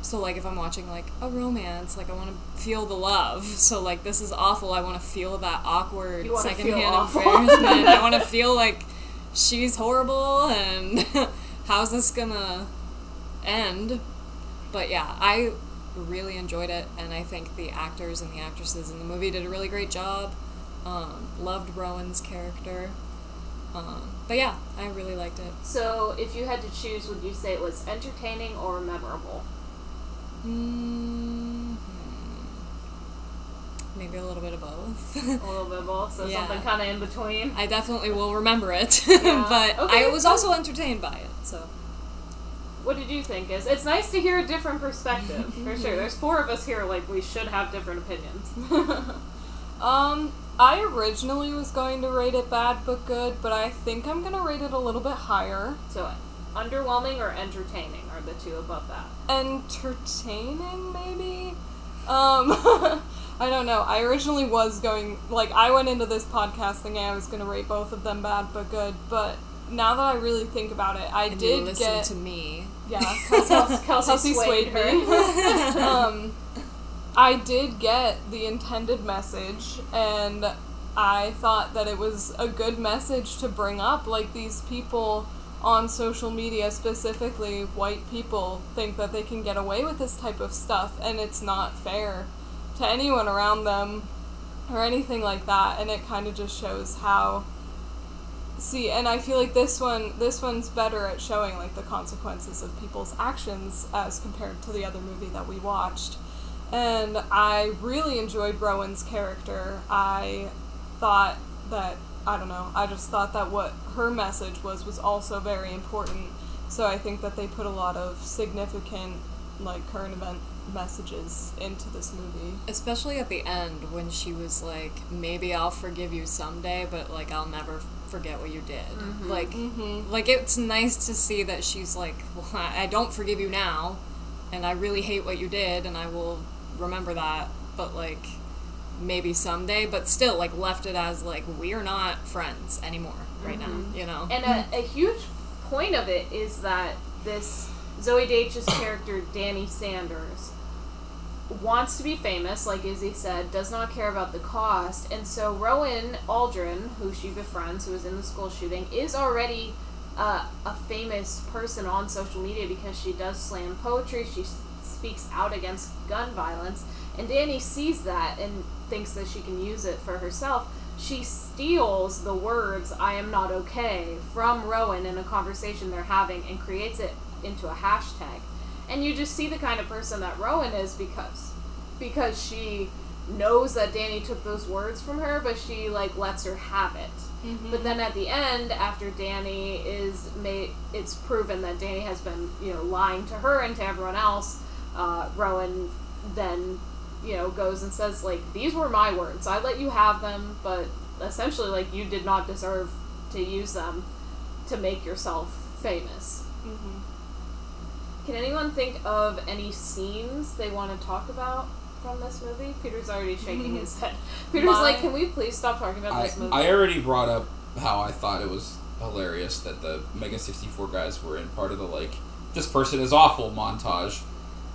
[0.02, 3.44] so, like, if I'm watching, like, a romance, like, I want to feel the love.
[3.44, 4.72] So, like, this is awful.
[4.72, 7.88] I want to feel that awkward secondhand embarrassment.
[7.88, 8.84] I want to feel like
[9.34, 11.06] she's horrible and
[11.66, 12.66] how's this gonna
[13.44, 14.00] end?
[14.72, 15.52] But yeah, I
[15.96, 19.44] really enjoyed it, and I think the actors and the actresses in the movie did
[19.44, 20.34] a really great job.
[20.84, 22.90] Um, loved Rowan's character.
[23.74, 25.52] Um, but yeah, I really liked it.
[25.62, 29.44] So, if you had to choose, would you say it was entertaining or memorable?
[30.46, 31.74] Mm
[33.96, 35.16] Maybe a little bit of both.
[35.42, 36.46] A little bit of both, so Yeah.
[36.46, 37.52] something kind of in between.
[37.56, 39.44] I definitely will remember it, Yeah.
[39.48, 40.30] but Okay, I was fine.
[40.32, 41.26] also entertained by it.
[41.42, 41.68] So
[42.84, 43.50] What did you think?
[43.50, 45.96] Is it's nice to hear a different perspective for sure.
[45.96, 48.52] There's four of us here, like we should have different opinions.
[49.80, 54.22] Um, I originally was going to rate it bad but good, but I think I'm
[54.22, 55.74] gonna rate it a little bit higher.
[55.90, 56.08] so,
[56.54, 59.06] underwhelming or entertaining are the two above that.
[59.28, 61.54] Entertaining, maybe?
[62.08, 62.52] Um,
[63.40, 63.82] I don't know.
[63.82, 67.68] I originally was going, like, I went into this podcast thinking I was gonna rate
[67.68, 69.36] both of them bad but good, but
[69.70, 72.04] now that I really think about it, I and you did listen get.
[72.06, 72.66] to me.
[72.88, 74.92] Yeah, Kelsey, Kelsey swayed her.
[74.92, 75.04] me.
[75.82, 76.34] um,
[77.16, 80.46] I did get the intended message, and
[80.96, 84.06] I thought that it was a good message to bring up.
[84.06, 85.28] Like, these people
[85.62, 90.40] on social media, specifically white people, think that they can get away with this type
[90.40, 92.26] of stuff, and it's not fair
[92.76, 94.06] to anyone around them
[94.70, 95.80] or anything like that.
[95.80, 97.44] And it kind of just shows how.
[98.58, 102.62] See, and I feel like this one, this one's better at showing like the consequences
[102.62, 106.16] of people's actions as compared to the other movie that we watched.
[106.72, 109.80] And I really enjoyed Rowan's character.
[109.88, 110.48] I
[110.98, 111.36] thought
[111.70, 111.96] that
[112.28, 112.66] I don't know.
[112.74, 116.26] I just thought that what her message was was also very important.
[116.68, 119.16] So I think that they put a lot of significant
[119.60, 120.38] like current event
[120.74, 122.56] messages into this movie.
[122.68, 127.32] Especially at the end when she was like, maybe I'll forgive you someday, but like
[127.32, 128.84] I'll never forget what you did.
[129.26, 130.10] Like, Mm-hmm.
[130.10, 133.98] like it's nice to see that she's like, well, I don't forgive you now,
[134.52, 136.38] and I really hate what you did, and I will
[136.78, 137.48] remember that.
[137.76, 138.24] But like,
[139.00, 139.86] maybe someday.
[139.86, 143.76] But still, like left it as like we're not friends anymore right now.
[143.94, 144.28] You know.
[144.30, 145.20] And a, a huge
[145.70, 146.94] point of it is that
[147.24, 147.70] this
[148.00, 150.52] Zoey Deutch's character, Danny Sanders,
[151.62, 155.54] wants to be famous, like Izzy said, does not care about the cost, and so
[155.54, 159.72] Rowan Aldren, who she befriends, who was in the school shooting, is already
[160.18, 165.26] uh, a famous person on social media because she does slam poetry, she s- speaks
[165.32, 166.84] out against gun violence,
[167.18, 170.68] And Danny sees that and thinks that she can use it for herself.
[170.98, 176.44] She steals the words "I am not okay" from Rowan in a conversation they're having
[176.48, 178.40] and creates it into a hashtag.
[178.88, 181.52] And you just see the kind of person that Rowan is because
[181.98, 182.88] because she
[183.28, 187.10] knows that Danny took those words from her, but she like lets her have it.
[187.70, 192.50] But then at the end, after Danny is made, it's proven that Danny has been,
[192.60, 194.60] you know, lying to her and to everyone else.
[194.96, 195.90] Uh, Rowan
[196.34, 196.80] then,
[197.24, 199.46] you know, goes and says like, "These were my words.
[199.46, 200.86] I let you have them, but
[201.20, 202.90] essentially, like, you did not deserve
[203.32, 204.04] to use them
[204.68, 206.98] to make yourself famous." Mm-hmm.
[208.26, 211.66] Can anyone think of any scenes they want to talk about
[212.02, 212.74] from this movie?
[212.82, 214.06] Peter's already shaking his mm-hmm.
[214.06, 214.14] head.
[214.52, 217.28] Peter's My- like, "Can we please stop talking about I, this movie?" I already brought
[217.28, 217.48] up
[217.78, 221.78] how I thought it was hilarious that the Mega 64 guys were in part of
[221.78, 222.10] the, like,
[222.54, 224.22] this person is awful montage.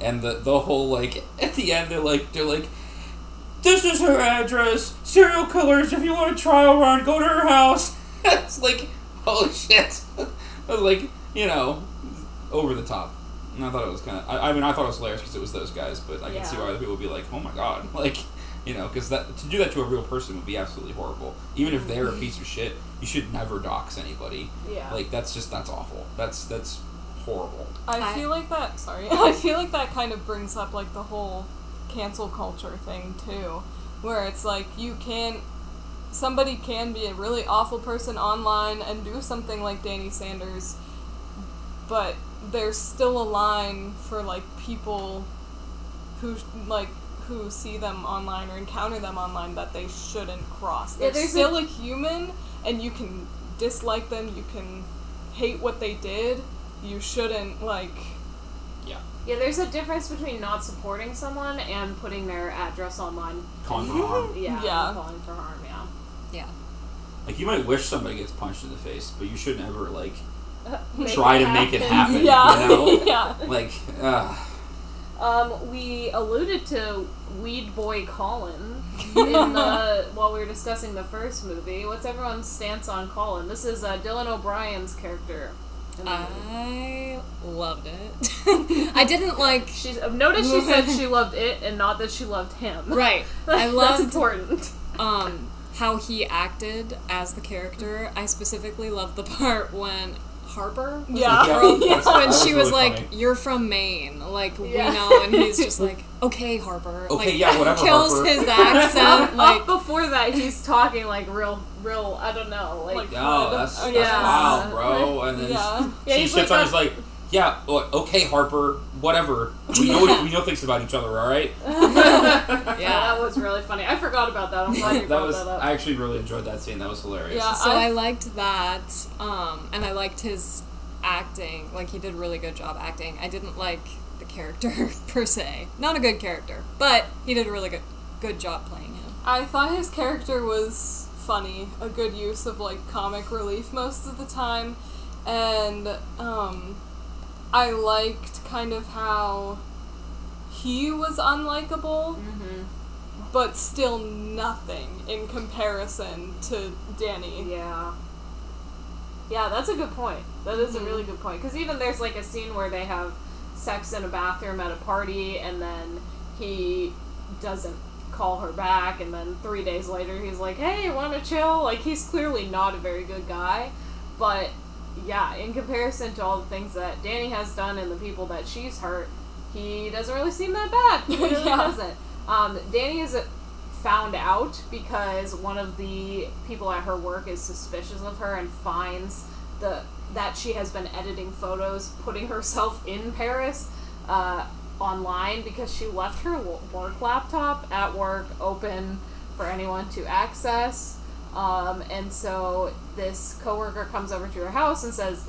[0.03, 2.67] And the, the whole, like, at the end, they're like, they're like,
[3.61, 4.95] this is her address.
[5.03, 7.95] Serial killers, if you want a trial run, go to her house.
[8.25, 8.87] it's like,
[9.23, 10.01] holy shit.
[10.67, 11.83] like, you know,
[12.51, 13.13] over the top.
[13.55, 14.29] And I thought it was kind of.
[14.29, 16.33] I, I mean, I thought it was hilarious because it was those guys, but I
[16.33, 18.17] can see why other people would be like, "Oh my god!" Like,
[18.65, 21.35] you know, because that to do that to a real person would be absolutely horrible.
[21.55, 22.19] Even if they're a mm-hmm.
[22.19, 24.49] piece of shit, you should never dox anybody.
[24.67, 24.91] yeah.
[24.91, 26.07] Like, that's just that's awful.
[26.17, 26.79] That's that's
[27.25, 27.67] horrible.
[27.87, 28.79] I I- feel like that.
[28.79, 31.45] Sorry, I feel like that kind of brings up like the whole
[31.89, 33.61] cancel culture thing too,
[34.01, 35.39] where it's like you can't.
[36.11, 40.75] somebody can be a really awful person online and do something like Danny Sanders,
[41.89, 42.15] but
[42.51, 45.25] there's still a line for like people
[46.21, 46.35] who
[46.67, 46.89] like
[47.27, 50.95] who see them online or encounter them online that they shouldn't cross.
[50.97, 52.31] Yeah, They're there's a- still a human,
[52.65, 54.33] and you can dislike them.
[54.35, 54.83] You can
[55.33, 56.41] hate what they did.
[56.83, 57.95] You shouldn't like.
[58.85, 58.99] Yeah.
[59.25, 63.43] Yeah, there's a difference between not supporting someone and putting their address online.
[63.65, 64.33] Calling for harm.
[64.37, 64.91] Yeah, Yeah.
[64.93, 65.59] calling for harm.
[65.63, 65.85] Yeah.
[66.33, 66.47] Yeah.
[67.25, 70.13] Like, you might wish somebody gets punched in the face, but you shouldn't ever like
[70.97, 72.15] Make try it to make it happen.
[72.15, 72.25] happen.
[72.25, 73.03] Yeah, You know?
[73.05, 73.35] yeah.
[73.47, 73.71] Like,
[74.01, 74.35] uh,
[75.19, 77.07] Um, we alluded to
[77.41, 78.83] Weed Boy Colin
[79.15, 81.85] in the while we were discussing the first movie.
[81.85, 83.47] What's everyone's stance on Colin?
[83.47, 85.51] This is uh, Dylan O'Brien's character.
[85.99, 86.25] In the movie.
[86.49, 88.91] I loved it.
[88.95, 89.67] I didn't like.
[89.67, 92.85] She's uh, notice she said she loved it and not that she loved him.
[92.87, 93.25] Right.
[93.47, 94.71] I That's loved important.
[94.99, 98.11] um how he acted as the character.
[98.15, 100.15] I specifically loved the part when
[100.45, 101.43] Harper was Yeah.
[101.47, 103.17] the girl, Yeah, when she was was really like, funny.
[103.17, 104.89] "You're from Maine," like Yeah.
[104.89, 108.29] we know, and he's just like, "Okay, Harper." Okay, like, yeah, whatever, Kills Harper.
[108.29, 109.35] his accent.
[109.37, 112.17] like, Up before that, he's talking like real, real.
[112.21, 114.23] I don't know, like, Like, oh, that's, that's Yeah.
[114.23, 115.21] wild, bro.
[115.23, 115.91] And then Yeah.
[116.05, 116.93] Yeah, she sits like on, he's like,
[117.31, 119.53] yeah, okay, Harper, whatever.
[119.79, 121.51] We know we know things about each other, all right?
[121.67, 123.13] yeah, Yeah.
[123.15, 123.83] that was really funny.
[123.85, 124.67] I forgot about that.
[124.67, 125.35] I'm glad you that brought was.
[125.37, 125.63] that up.
[125.63, 126.77] I actually really enjoyed that scene.
[126.79, 127.37] That was hilarious.
[127.43, 127.53] Yeah.
[127.53, 130.61] so I I've- liked that, um, and I liked his
[131.03, 131.69] acting.
[131.73, 133.17] Like he did a really good job acting.
[133.21, 133.81] I didn't like
[134.19, 135.67] the character per se.
[135.79, 137.81] Not a good character, but he did a really good
[138.21, 139.13] good job playing him.
[139.25, 144.17] I thought his character was funny, a good use of like comic relief most of
[144.17, 144.75] the time,
[145.27, 145.87] and
[146.19, 146.75] um,
[147.53, 149.59] I liked kind of how
[150.51, 152.63] he was unlikable, hmm
[153.31, 157.49] but still nothing in comparison to Danny.
[157.51, 157.93] Yeah.
[159.31, 160.19] Yeah, that's a good point.
[160.45, 160.85] That is Mm-hmm.
[160.85, 161.41] a really good point.
[161.41, 163.13] Because even there's like a scene where they have
[163.55, 165.99] sex in a bathroom at a party, and then
[166.37, 166.93] he
[167.41, 167.75] doesn't
[168.11, 171.79] call her back, and then three days later he's like, "Hey, want to chill?" Like
[171.79, 173.71] he's clearly not a very good guy,
[174.19, 174.49] but
[175.05, 178.47] yeah, in comparison to all the things that Danny has done and the people that
[178.47, 179.07] she's hurt,
[179.53, 181.01] he doesn't really seem that bad.
[181.07, 181.57] He really Yeah.
[181.57, 181.95] doesn't.
[182.27, 183.17] Um, Danny is
[183.81, 188.49] found out because one of the people at her work is suspicious of her and
[188.49, 189.25] finds
[189.59, 189.81] the
[190.13, 193.69] that she has been editing photos, putting herself in Paris
[194.07, 194.45] uh,
[194.79, 196.37] online because she left her
[196.73, 198.99] work laptop at work open
[199.35, 200.99] for anyone to access.
[201.33, 205.27] Um, and so this coworker comes over to her house and says,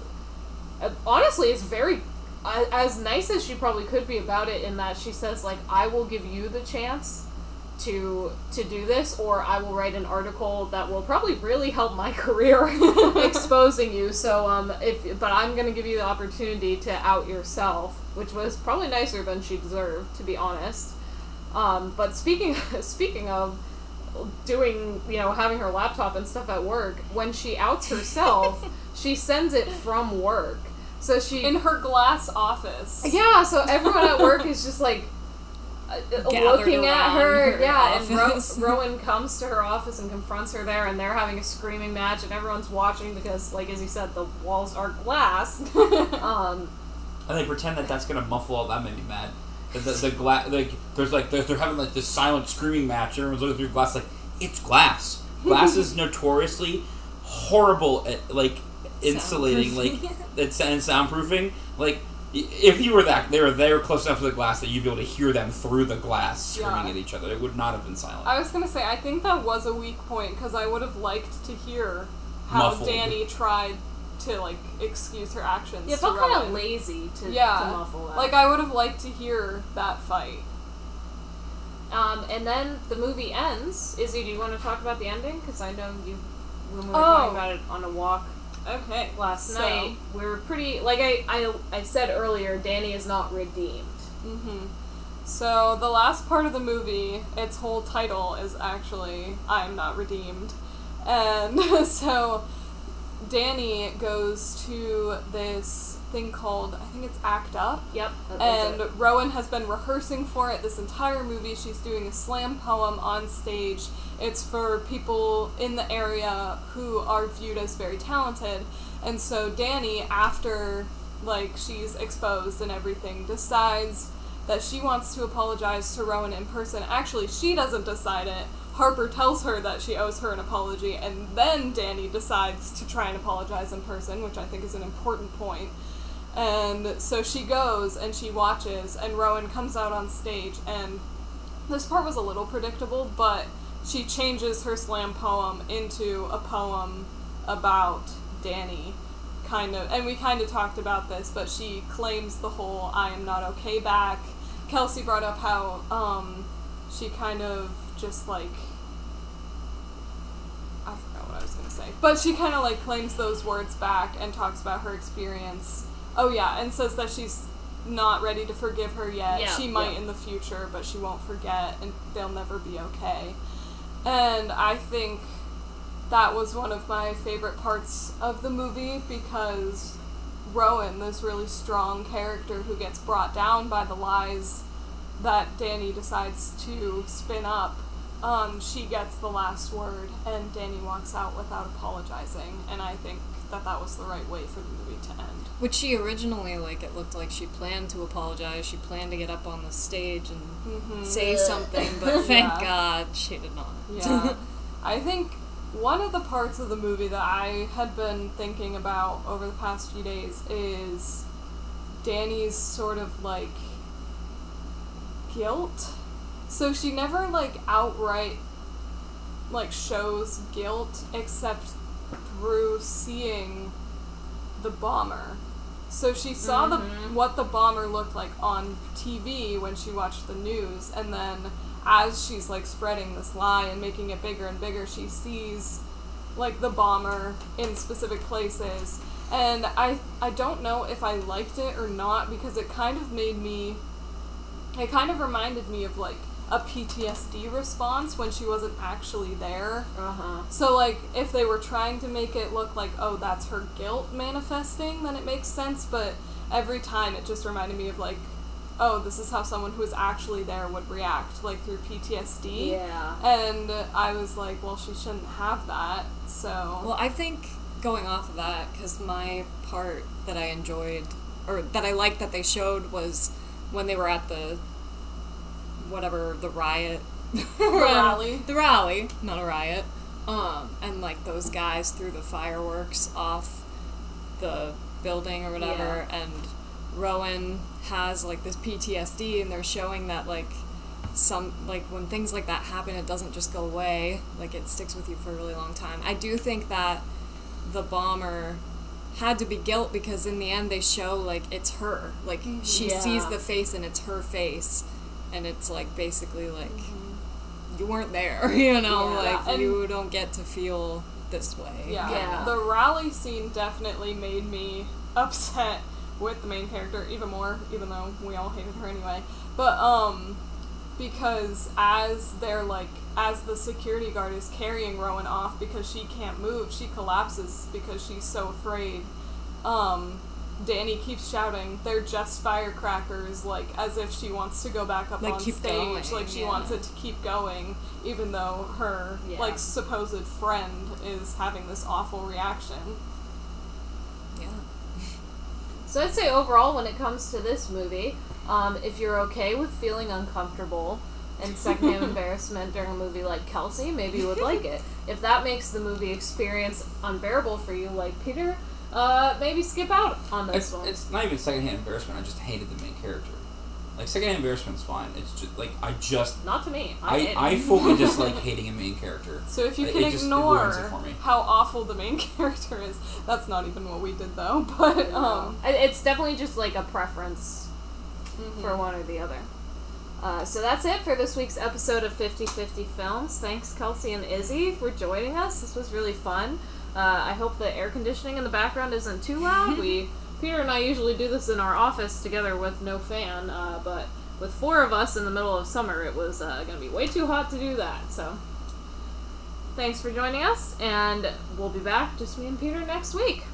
[0.83, 2.01] uh, honestly, it's very
[2.45, 4.63] as nice as she probably could be about it.
[4.63, 7.24] In that she says, like, I will give you the chance
[7.85, 11.95] to to do this, or I will write an article that will probably really help
[11.95, 12.69] my career,
[13.17, 14.13] exposing you.
[14.13, 18.57] So, um, if but I'm gonna give you the opportunity to out yourself, which was
[18.57, 20.93] probably nicer than she deserved, to be honest.
[21.55, 23.59] Um, but speaking speaking of
[24.47, 28.65] doing, you know, having her laptop and stuff at work, when she outs herself,
[28.95, 30.59] she sends it from work.
[31.01, 33.03] So she In her glass office.
[33.13, 35.05] yeah, so everyone at work is just like
[36.45, 40.65] looking at her, her yeah, and Ro- Rowan comes to her office and confronts her
[40.65, 44.15] there, and they're having a screaming match, and everyone's watching because, like as you said,
[44.15, 45.61] the walls are glass.
[45.77, 46.69] um,
[47.29, 49.31] And they pretend that that's gonna muffle all that made me mad.
[49.73, 53.19] The the, the glass like there's like they're, they're having like this silent screaming match.
[53.19, 54.05] Everyone's looking through glass like
[54.41, 55.23] it's glass.
[55.43, 56.83] Glass is notoriously
[57.23, 58.57] horrible at like
[59.03, 59.95] insulating, like
[60.37, 61.53] it's and soundproofing.
[61.79, 64.69] Like y- if you were that they were there close enough to the glass that
[64.69, 66.91] you'd be able to hear them through the glass screaming Yeah.
[66.91, 67.31] at each other.
[67.31, 68.27] It would not have been silent.
[68.27, 70.97] I was gonna say I think that was a weak point because I would have
[70.97, 72.09] liked to hear
[72.49, 72.89] how Muffled.
[72.89, 73.77] Danny tried
[74.21, 75.85] to like excuse her actions.
[75.87, 78.17] yeah, it felt kind of lazy to, Yeah, to muffle that.
[78.17, 80.39] Like I would have liked to hear that fight.
[81.93, 83.97] Um, and then the movie ends.
[83.99, 85.39] Izzy, do you want to talk about the ending?
[85.41, 86.19] Because I know you,
[86.73, 87.03] when we were Oh.
[87.05, 88.27] talking about it on a walk
[88.69, 89.11] Okay.
[89.19, 90.81] last So- night, we were pretty.
[90.81, 93.87] Like I, I, I said earlier, Danny is not redeemed.
[94.23, 94.67] hmm
[95.25, 99.97] So the last part of the movie, its whole title is actually "I am not
[99.97, 100.53] redeemed,"
[101.07, 102.45] and so
[103.29, 108.13] Danny goes to this thing called I think it's Act Up, Yep.
[108.41, 108.81] and.
[108.99, 111.55] Rowan has been rehearsing for it this entire movie.
[111.57, 113.83] She's doing a slam poem on stage.
[114.21, 118.65] It's for people in the area who are viewed as very talented.
[119.05, 120.87] And so Danny, after
[121.25, 124.11] like she's exposed and everything, decides
[124.47, 126.83] that she wants to apologize to Rowan in person.
[126.89, 128.47] Actually, she doesn't decide it.
[128.75, 133.09] Harper tells her that she owes her an apology, and then Danny decides to try
[133.09, 135.71] and apologize in person, which I think is an important point.
[136.37, 140.55] And so she goes and she watches, and Rowan comes out on stage.
[140.67, 141.01] And
[141.69, 143.47] this part was a little predictable, but
[143.87, 147.07] she changes her slam poem into a poem
[147.47, 148.11] about
[148.43, 148.95] Danny,
[149.47, 149.93] kind of.
[149.93, 153.43] And we kind of talked about this, but she claims the whole I am not
[153.51, 154.19] okay back.
[154.69, 156.45] Kelsey brought up how um,
[156.91, 158.49] she kind of just like.
[160.87, 161.89] I forgot what I was going to say.
[162.01, 165.87] But she kind of like claims those words back and talks about her experience.
[166.17, 167.47] Oh, yeah, and says that she's
[167.87, 169.41] not ready to forgive her yet.
[169.41, 169.99] Yeah, she might yeah.
[169.99, 173.35] in the future, but she won't forget and they'll never be okay.
[174.05, 175.21] And I think
[176.11, 179.97] that was one of my favorite parts of the movie because
[180.53, 184.63] Rowan, this really strong character who gets brought down by the lies
[185.23, 187.79] that Danny decides to spin up,
[188.25, 192.65] um, she gets the last word, and Danny walks out without apologizing.
[192.71, 193.19] And I think
[193.51, 195.49] that that was the right way for the movie to end.
[195.61, 198.65] Which she originally, like, it looked like she planned to apologize.
[198.67, 201.05] She planned to get up on the stage and Mm-hmm.
[201.05, 202.61] say something, but thank Yeah.
[202.61, 203.69] God she did not.
[203.93, 204.35] Yeah.
[204.83, 205.33] I think
[205.75, 209.53] one of the parts of the movie that I had been thinking about over the
[209.53, 211.25] past few days is
[212.03, 213.51] Danny's sort of like
[215.35, 215.91] guilt.
[216.55, 218.37] So she never like outright
[219.51, 221.73] like shows guilt except
[222.29, 223.73] through seeing
[224.63, 225.37] the bomber.
[225.89, 227.13] So she saw the mm-hmm.
[227.17, 231.39] what the bomber looked like on TV when she watched the news, and then
[231.85, 235.81] as she's like spreading this lie and making it bigger and bigger, she sees
[236.37, 239.01] like the bomber in specific places.
[239.33, 243.11] And I I don't know if I liked it or not because it kind of
[243.11, 243.75] made me
[244.79, 246.15] it kind of reminded me of like
[246.51, 249.87] a PTSD response when she wasn't actually there.
[249.99, 250.43] Uh huh.
[250.51, 254.13] So, like, if they were trying to make it look like, oh, that's her guilt
[254.13, 255.85] manifesting, then it makes sense.
[255.85, 256.15] But
[256.53, 258.19] every time it just reminded me of, like,
[258.79, 262.73] oh, this is how someone who was actually there would react, like, through PTSD.
[262.73, 263.17] Yeah.
[263.25, 266.05] And I was like, well, she shouldn't have that.
[266.27, 266.49] So.
[266.85, 267.49] Well, I think
[267.81, 271.07] going off of that, because my part that I enjoyed,
[271.47, 273.31] or that I liked that they showed was
[273.71, 274.59] when they were at the,
[275.89, 277.01] whatever, the riot.
[277.33, 278.37] The rally.
[278.47, 279.85] The rally, not a riot.
[280.27, 283.63] Um, and like those guys threw the fireworks off
[284.41, 284.73] the
[285.03, 286.33] building or whatever, and
[286.97, 290.51] Rowan has like this PTSD, and they're showing that like
[291.15, 294.21] some like when things like that happen, it doesn't just go away.
[294.39, 296.01] Like it sticks with you for a really long time.
[296.05, 297.03] I do think that
[297.73, 298.57] the bomber
[299.17, 302.13] had to be guilt because in the end they show like it's her.
[302.25, 302.99] Like she Yeah.
[303.01, 304.85] sees the face and it's her face,
[305.35, 306.71] and it's like basically like
[307.79, 308.51] you weren't there.
[308.55, 309.17] You know, Yeah.
[309.37, 311.87] like And- you don't get to feel this way.
[311.89, 312.09] Yeah.
[312.11, 312.45] Yeah.
[312.45, 315.81] The rally scene definitely made me upset
[316.21, 319.23] with the main character even more, even though we all hated her anyway.
[319.57, 320.37] But um
[320.97, 326.39] because as they're like as the security guard is carrying Rowan off because she can't
[326.41, 329.03] move, she collapses because she's so afraid.
[329.65, 330.21] Um
[330.67, 335.21] Danny keeps shouting, "They're just firecrackers!" Like as if she wants to go back up
[335.21, 336.47] Like, on stage, going, like she yeah.
[336.49, 339.39] wants it to keep going, even though her Yeah.
[339.41, 342.97] like supposed friend is having this awful reaction.
[344.41, 344.47] Yeah.
[345.87, 348.17] So I'd say overall, when it comes to this movie,
[348.49, 350.99] um, if you're okay with feeling uncomfortable
[351.41, 354.83] and secondhand embarrassment during a movie like Kelsey, maybe you would like it.
[355.07, 358.57] If that makes the movie experience unbearable for you, like Peter,
[358.95, 360.89] uh, maybe skip out on this It's, one.
[360.89, 362.19] it's not even secondhand embarrassment.
[362.19, 363.31] I just hated the main character.
[363.99, 365.11] Like secondhand embarrassment's fine.
[365.17, 366.97] It's just like I just Not to me.
[367.03, 367.37] I, I did.
[367.37, 369.41] I fully dislike hating a main character.
[369.47, 371.15] So if you It- can it just- it ignore it for me.
[371.21, 374.67] how awful the main character is, that's not even what we did though.
[374.79, 377.69] But um, it's definitely just like a preference
[378.37, 378.61] mhm.
[378.61, 379.39] for one or the other.
[380.23, 383.39] Uh, so that's it for this week's episode of 50 50 Films.
[383.39, 385.61] Thanks, Kelsey and Izzy, for joining us.
[385.61, 386.59] This was really fun.
[386.95, 389.79] Uh, I hope the air conditioning in the background isn't too loud.
[389.81, 390.09] we
[390.41, 394.07] Peter and I usually do this in our office together with no fan, uh, but
[394.41, 396.89] with four of us in the middle of summer, it was uh, going to be
[396.89, 398.13] way too hot to do that.
[398.13, 398.37] So
[399.75, 403.45] thanks for joining us, and we'll be back, just me and Peter, next week.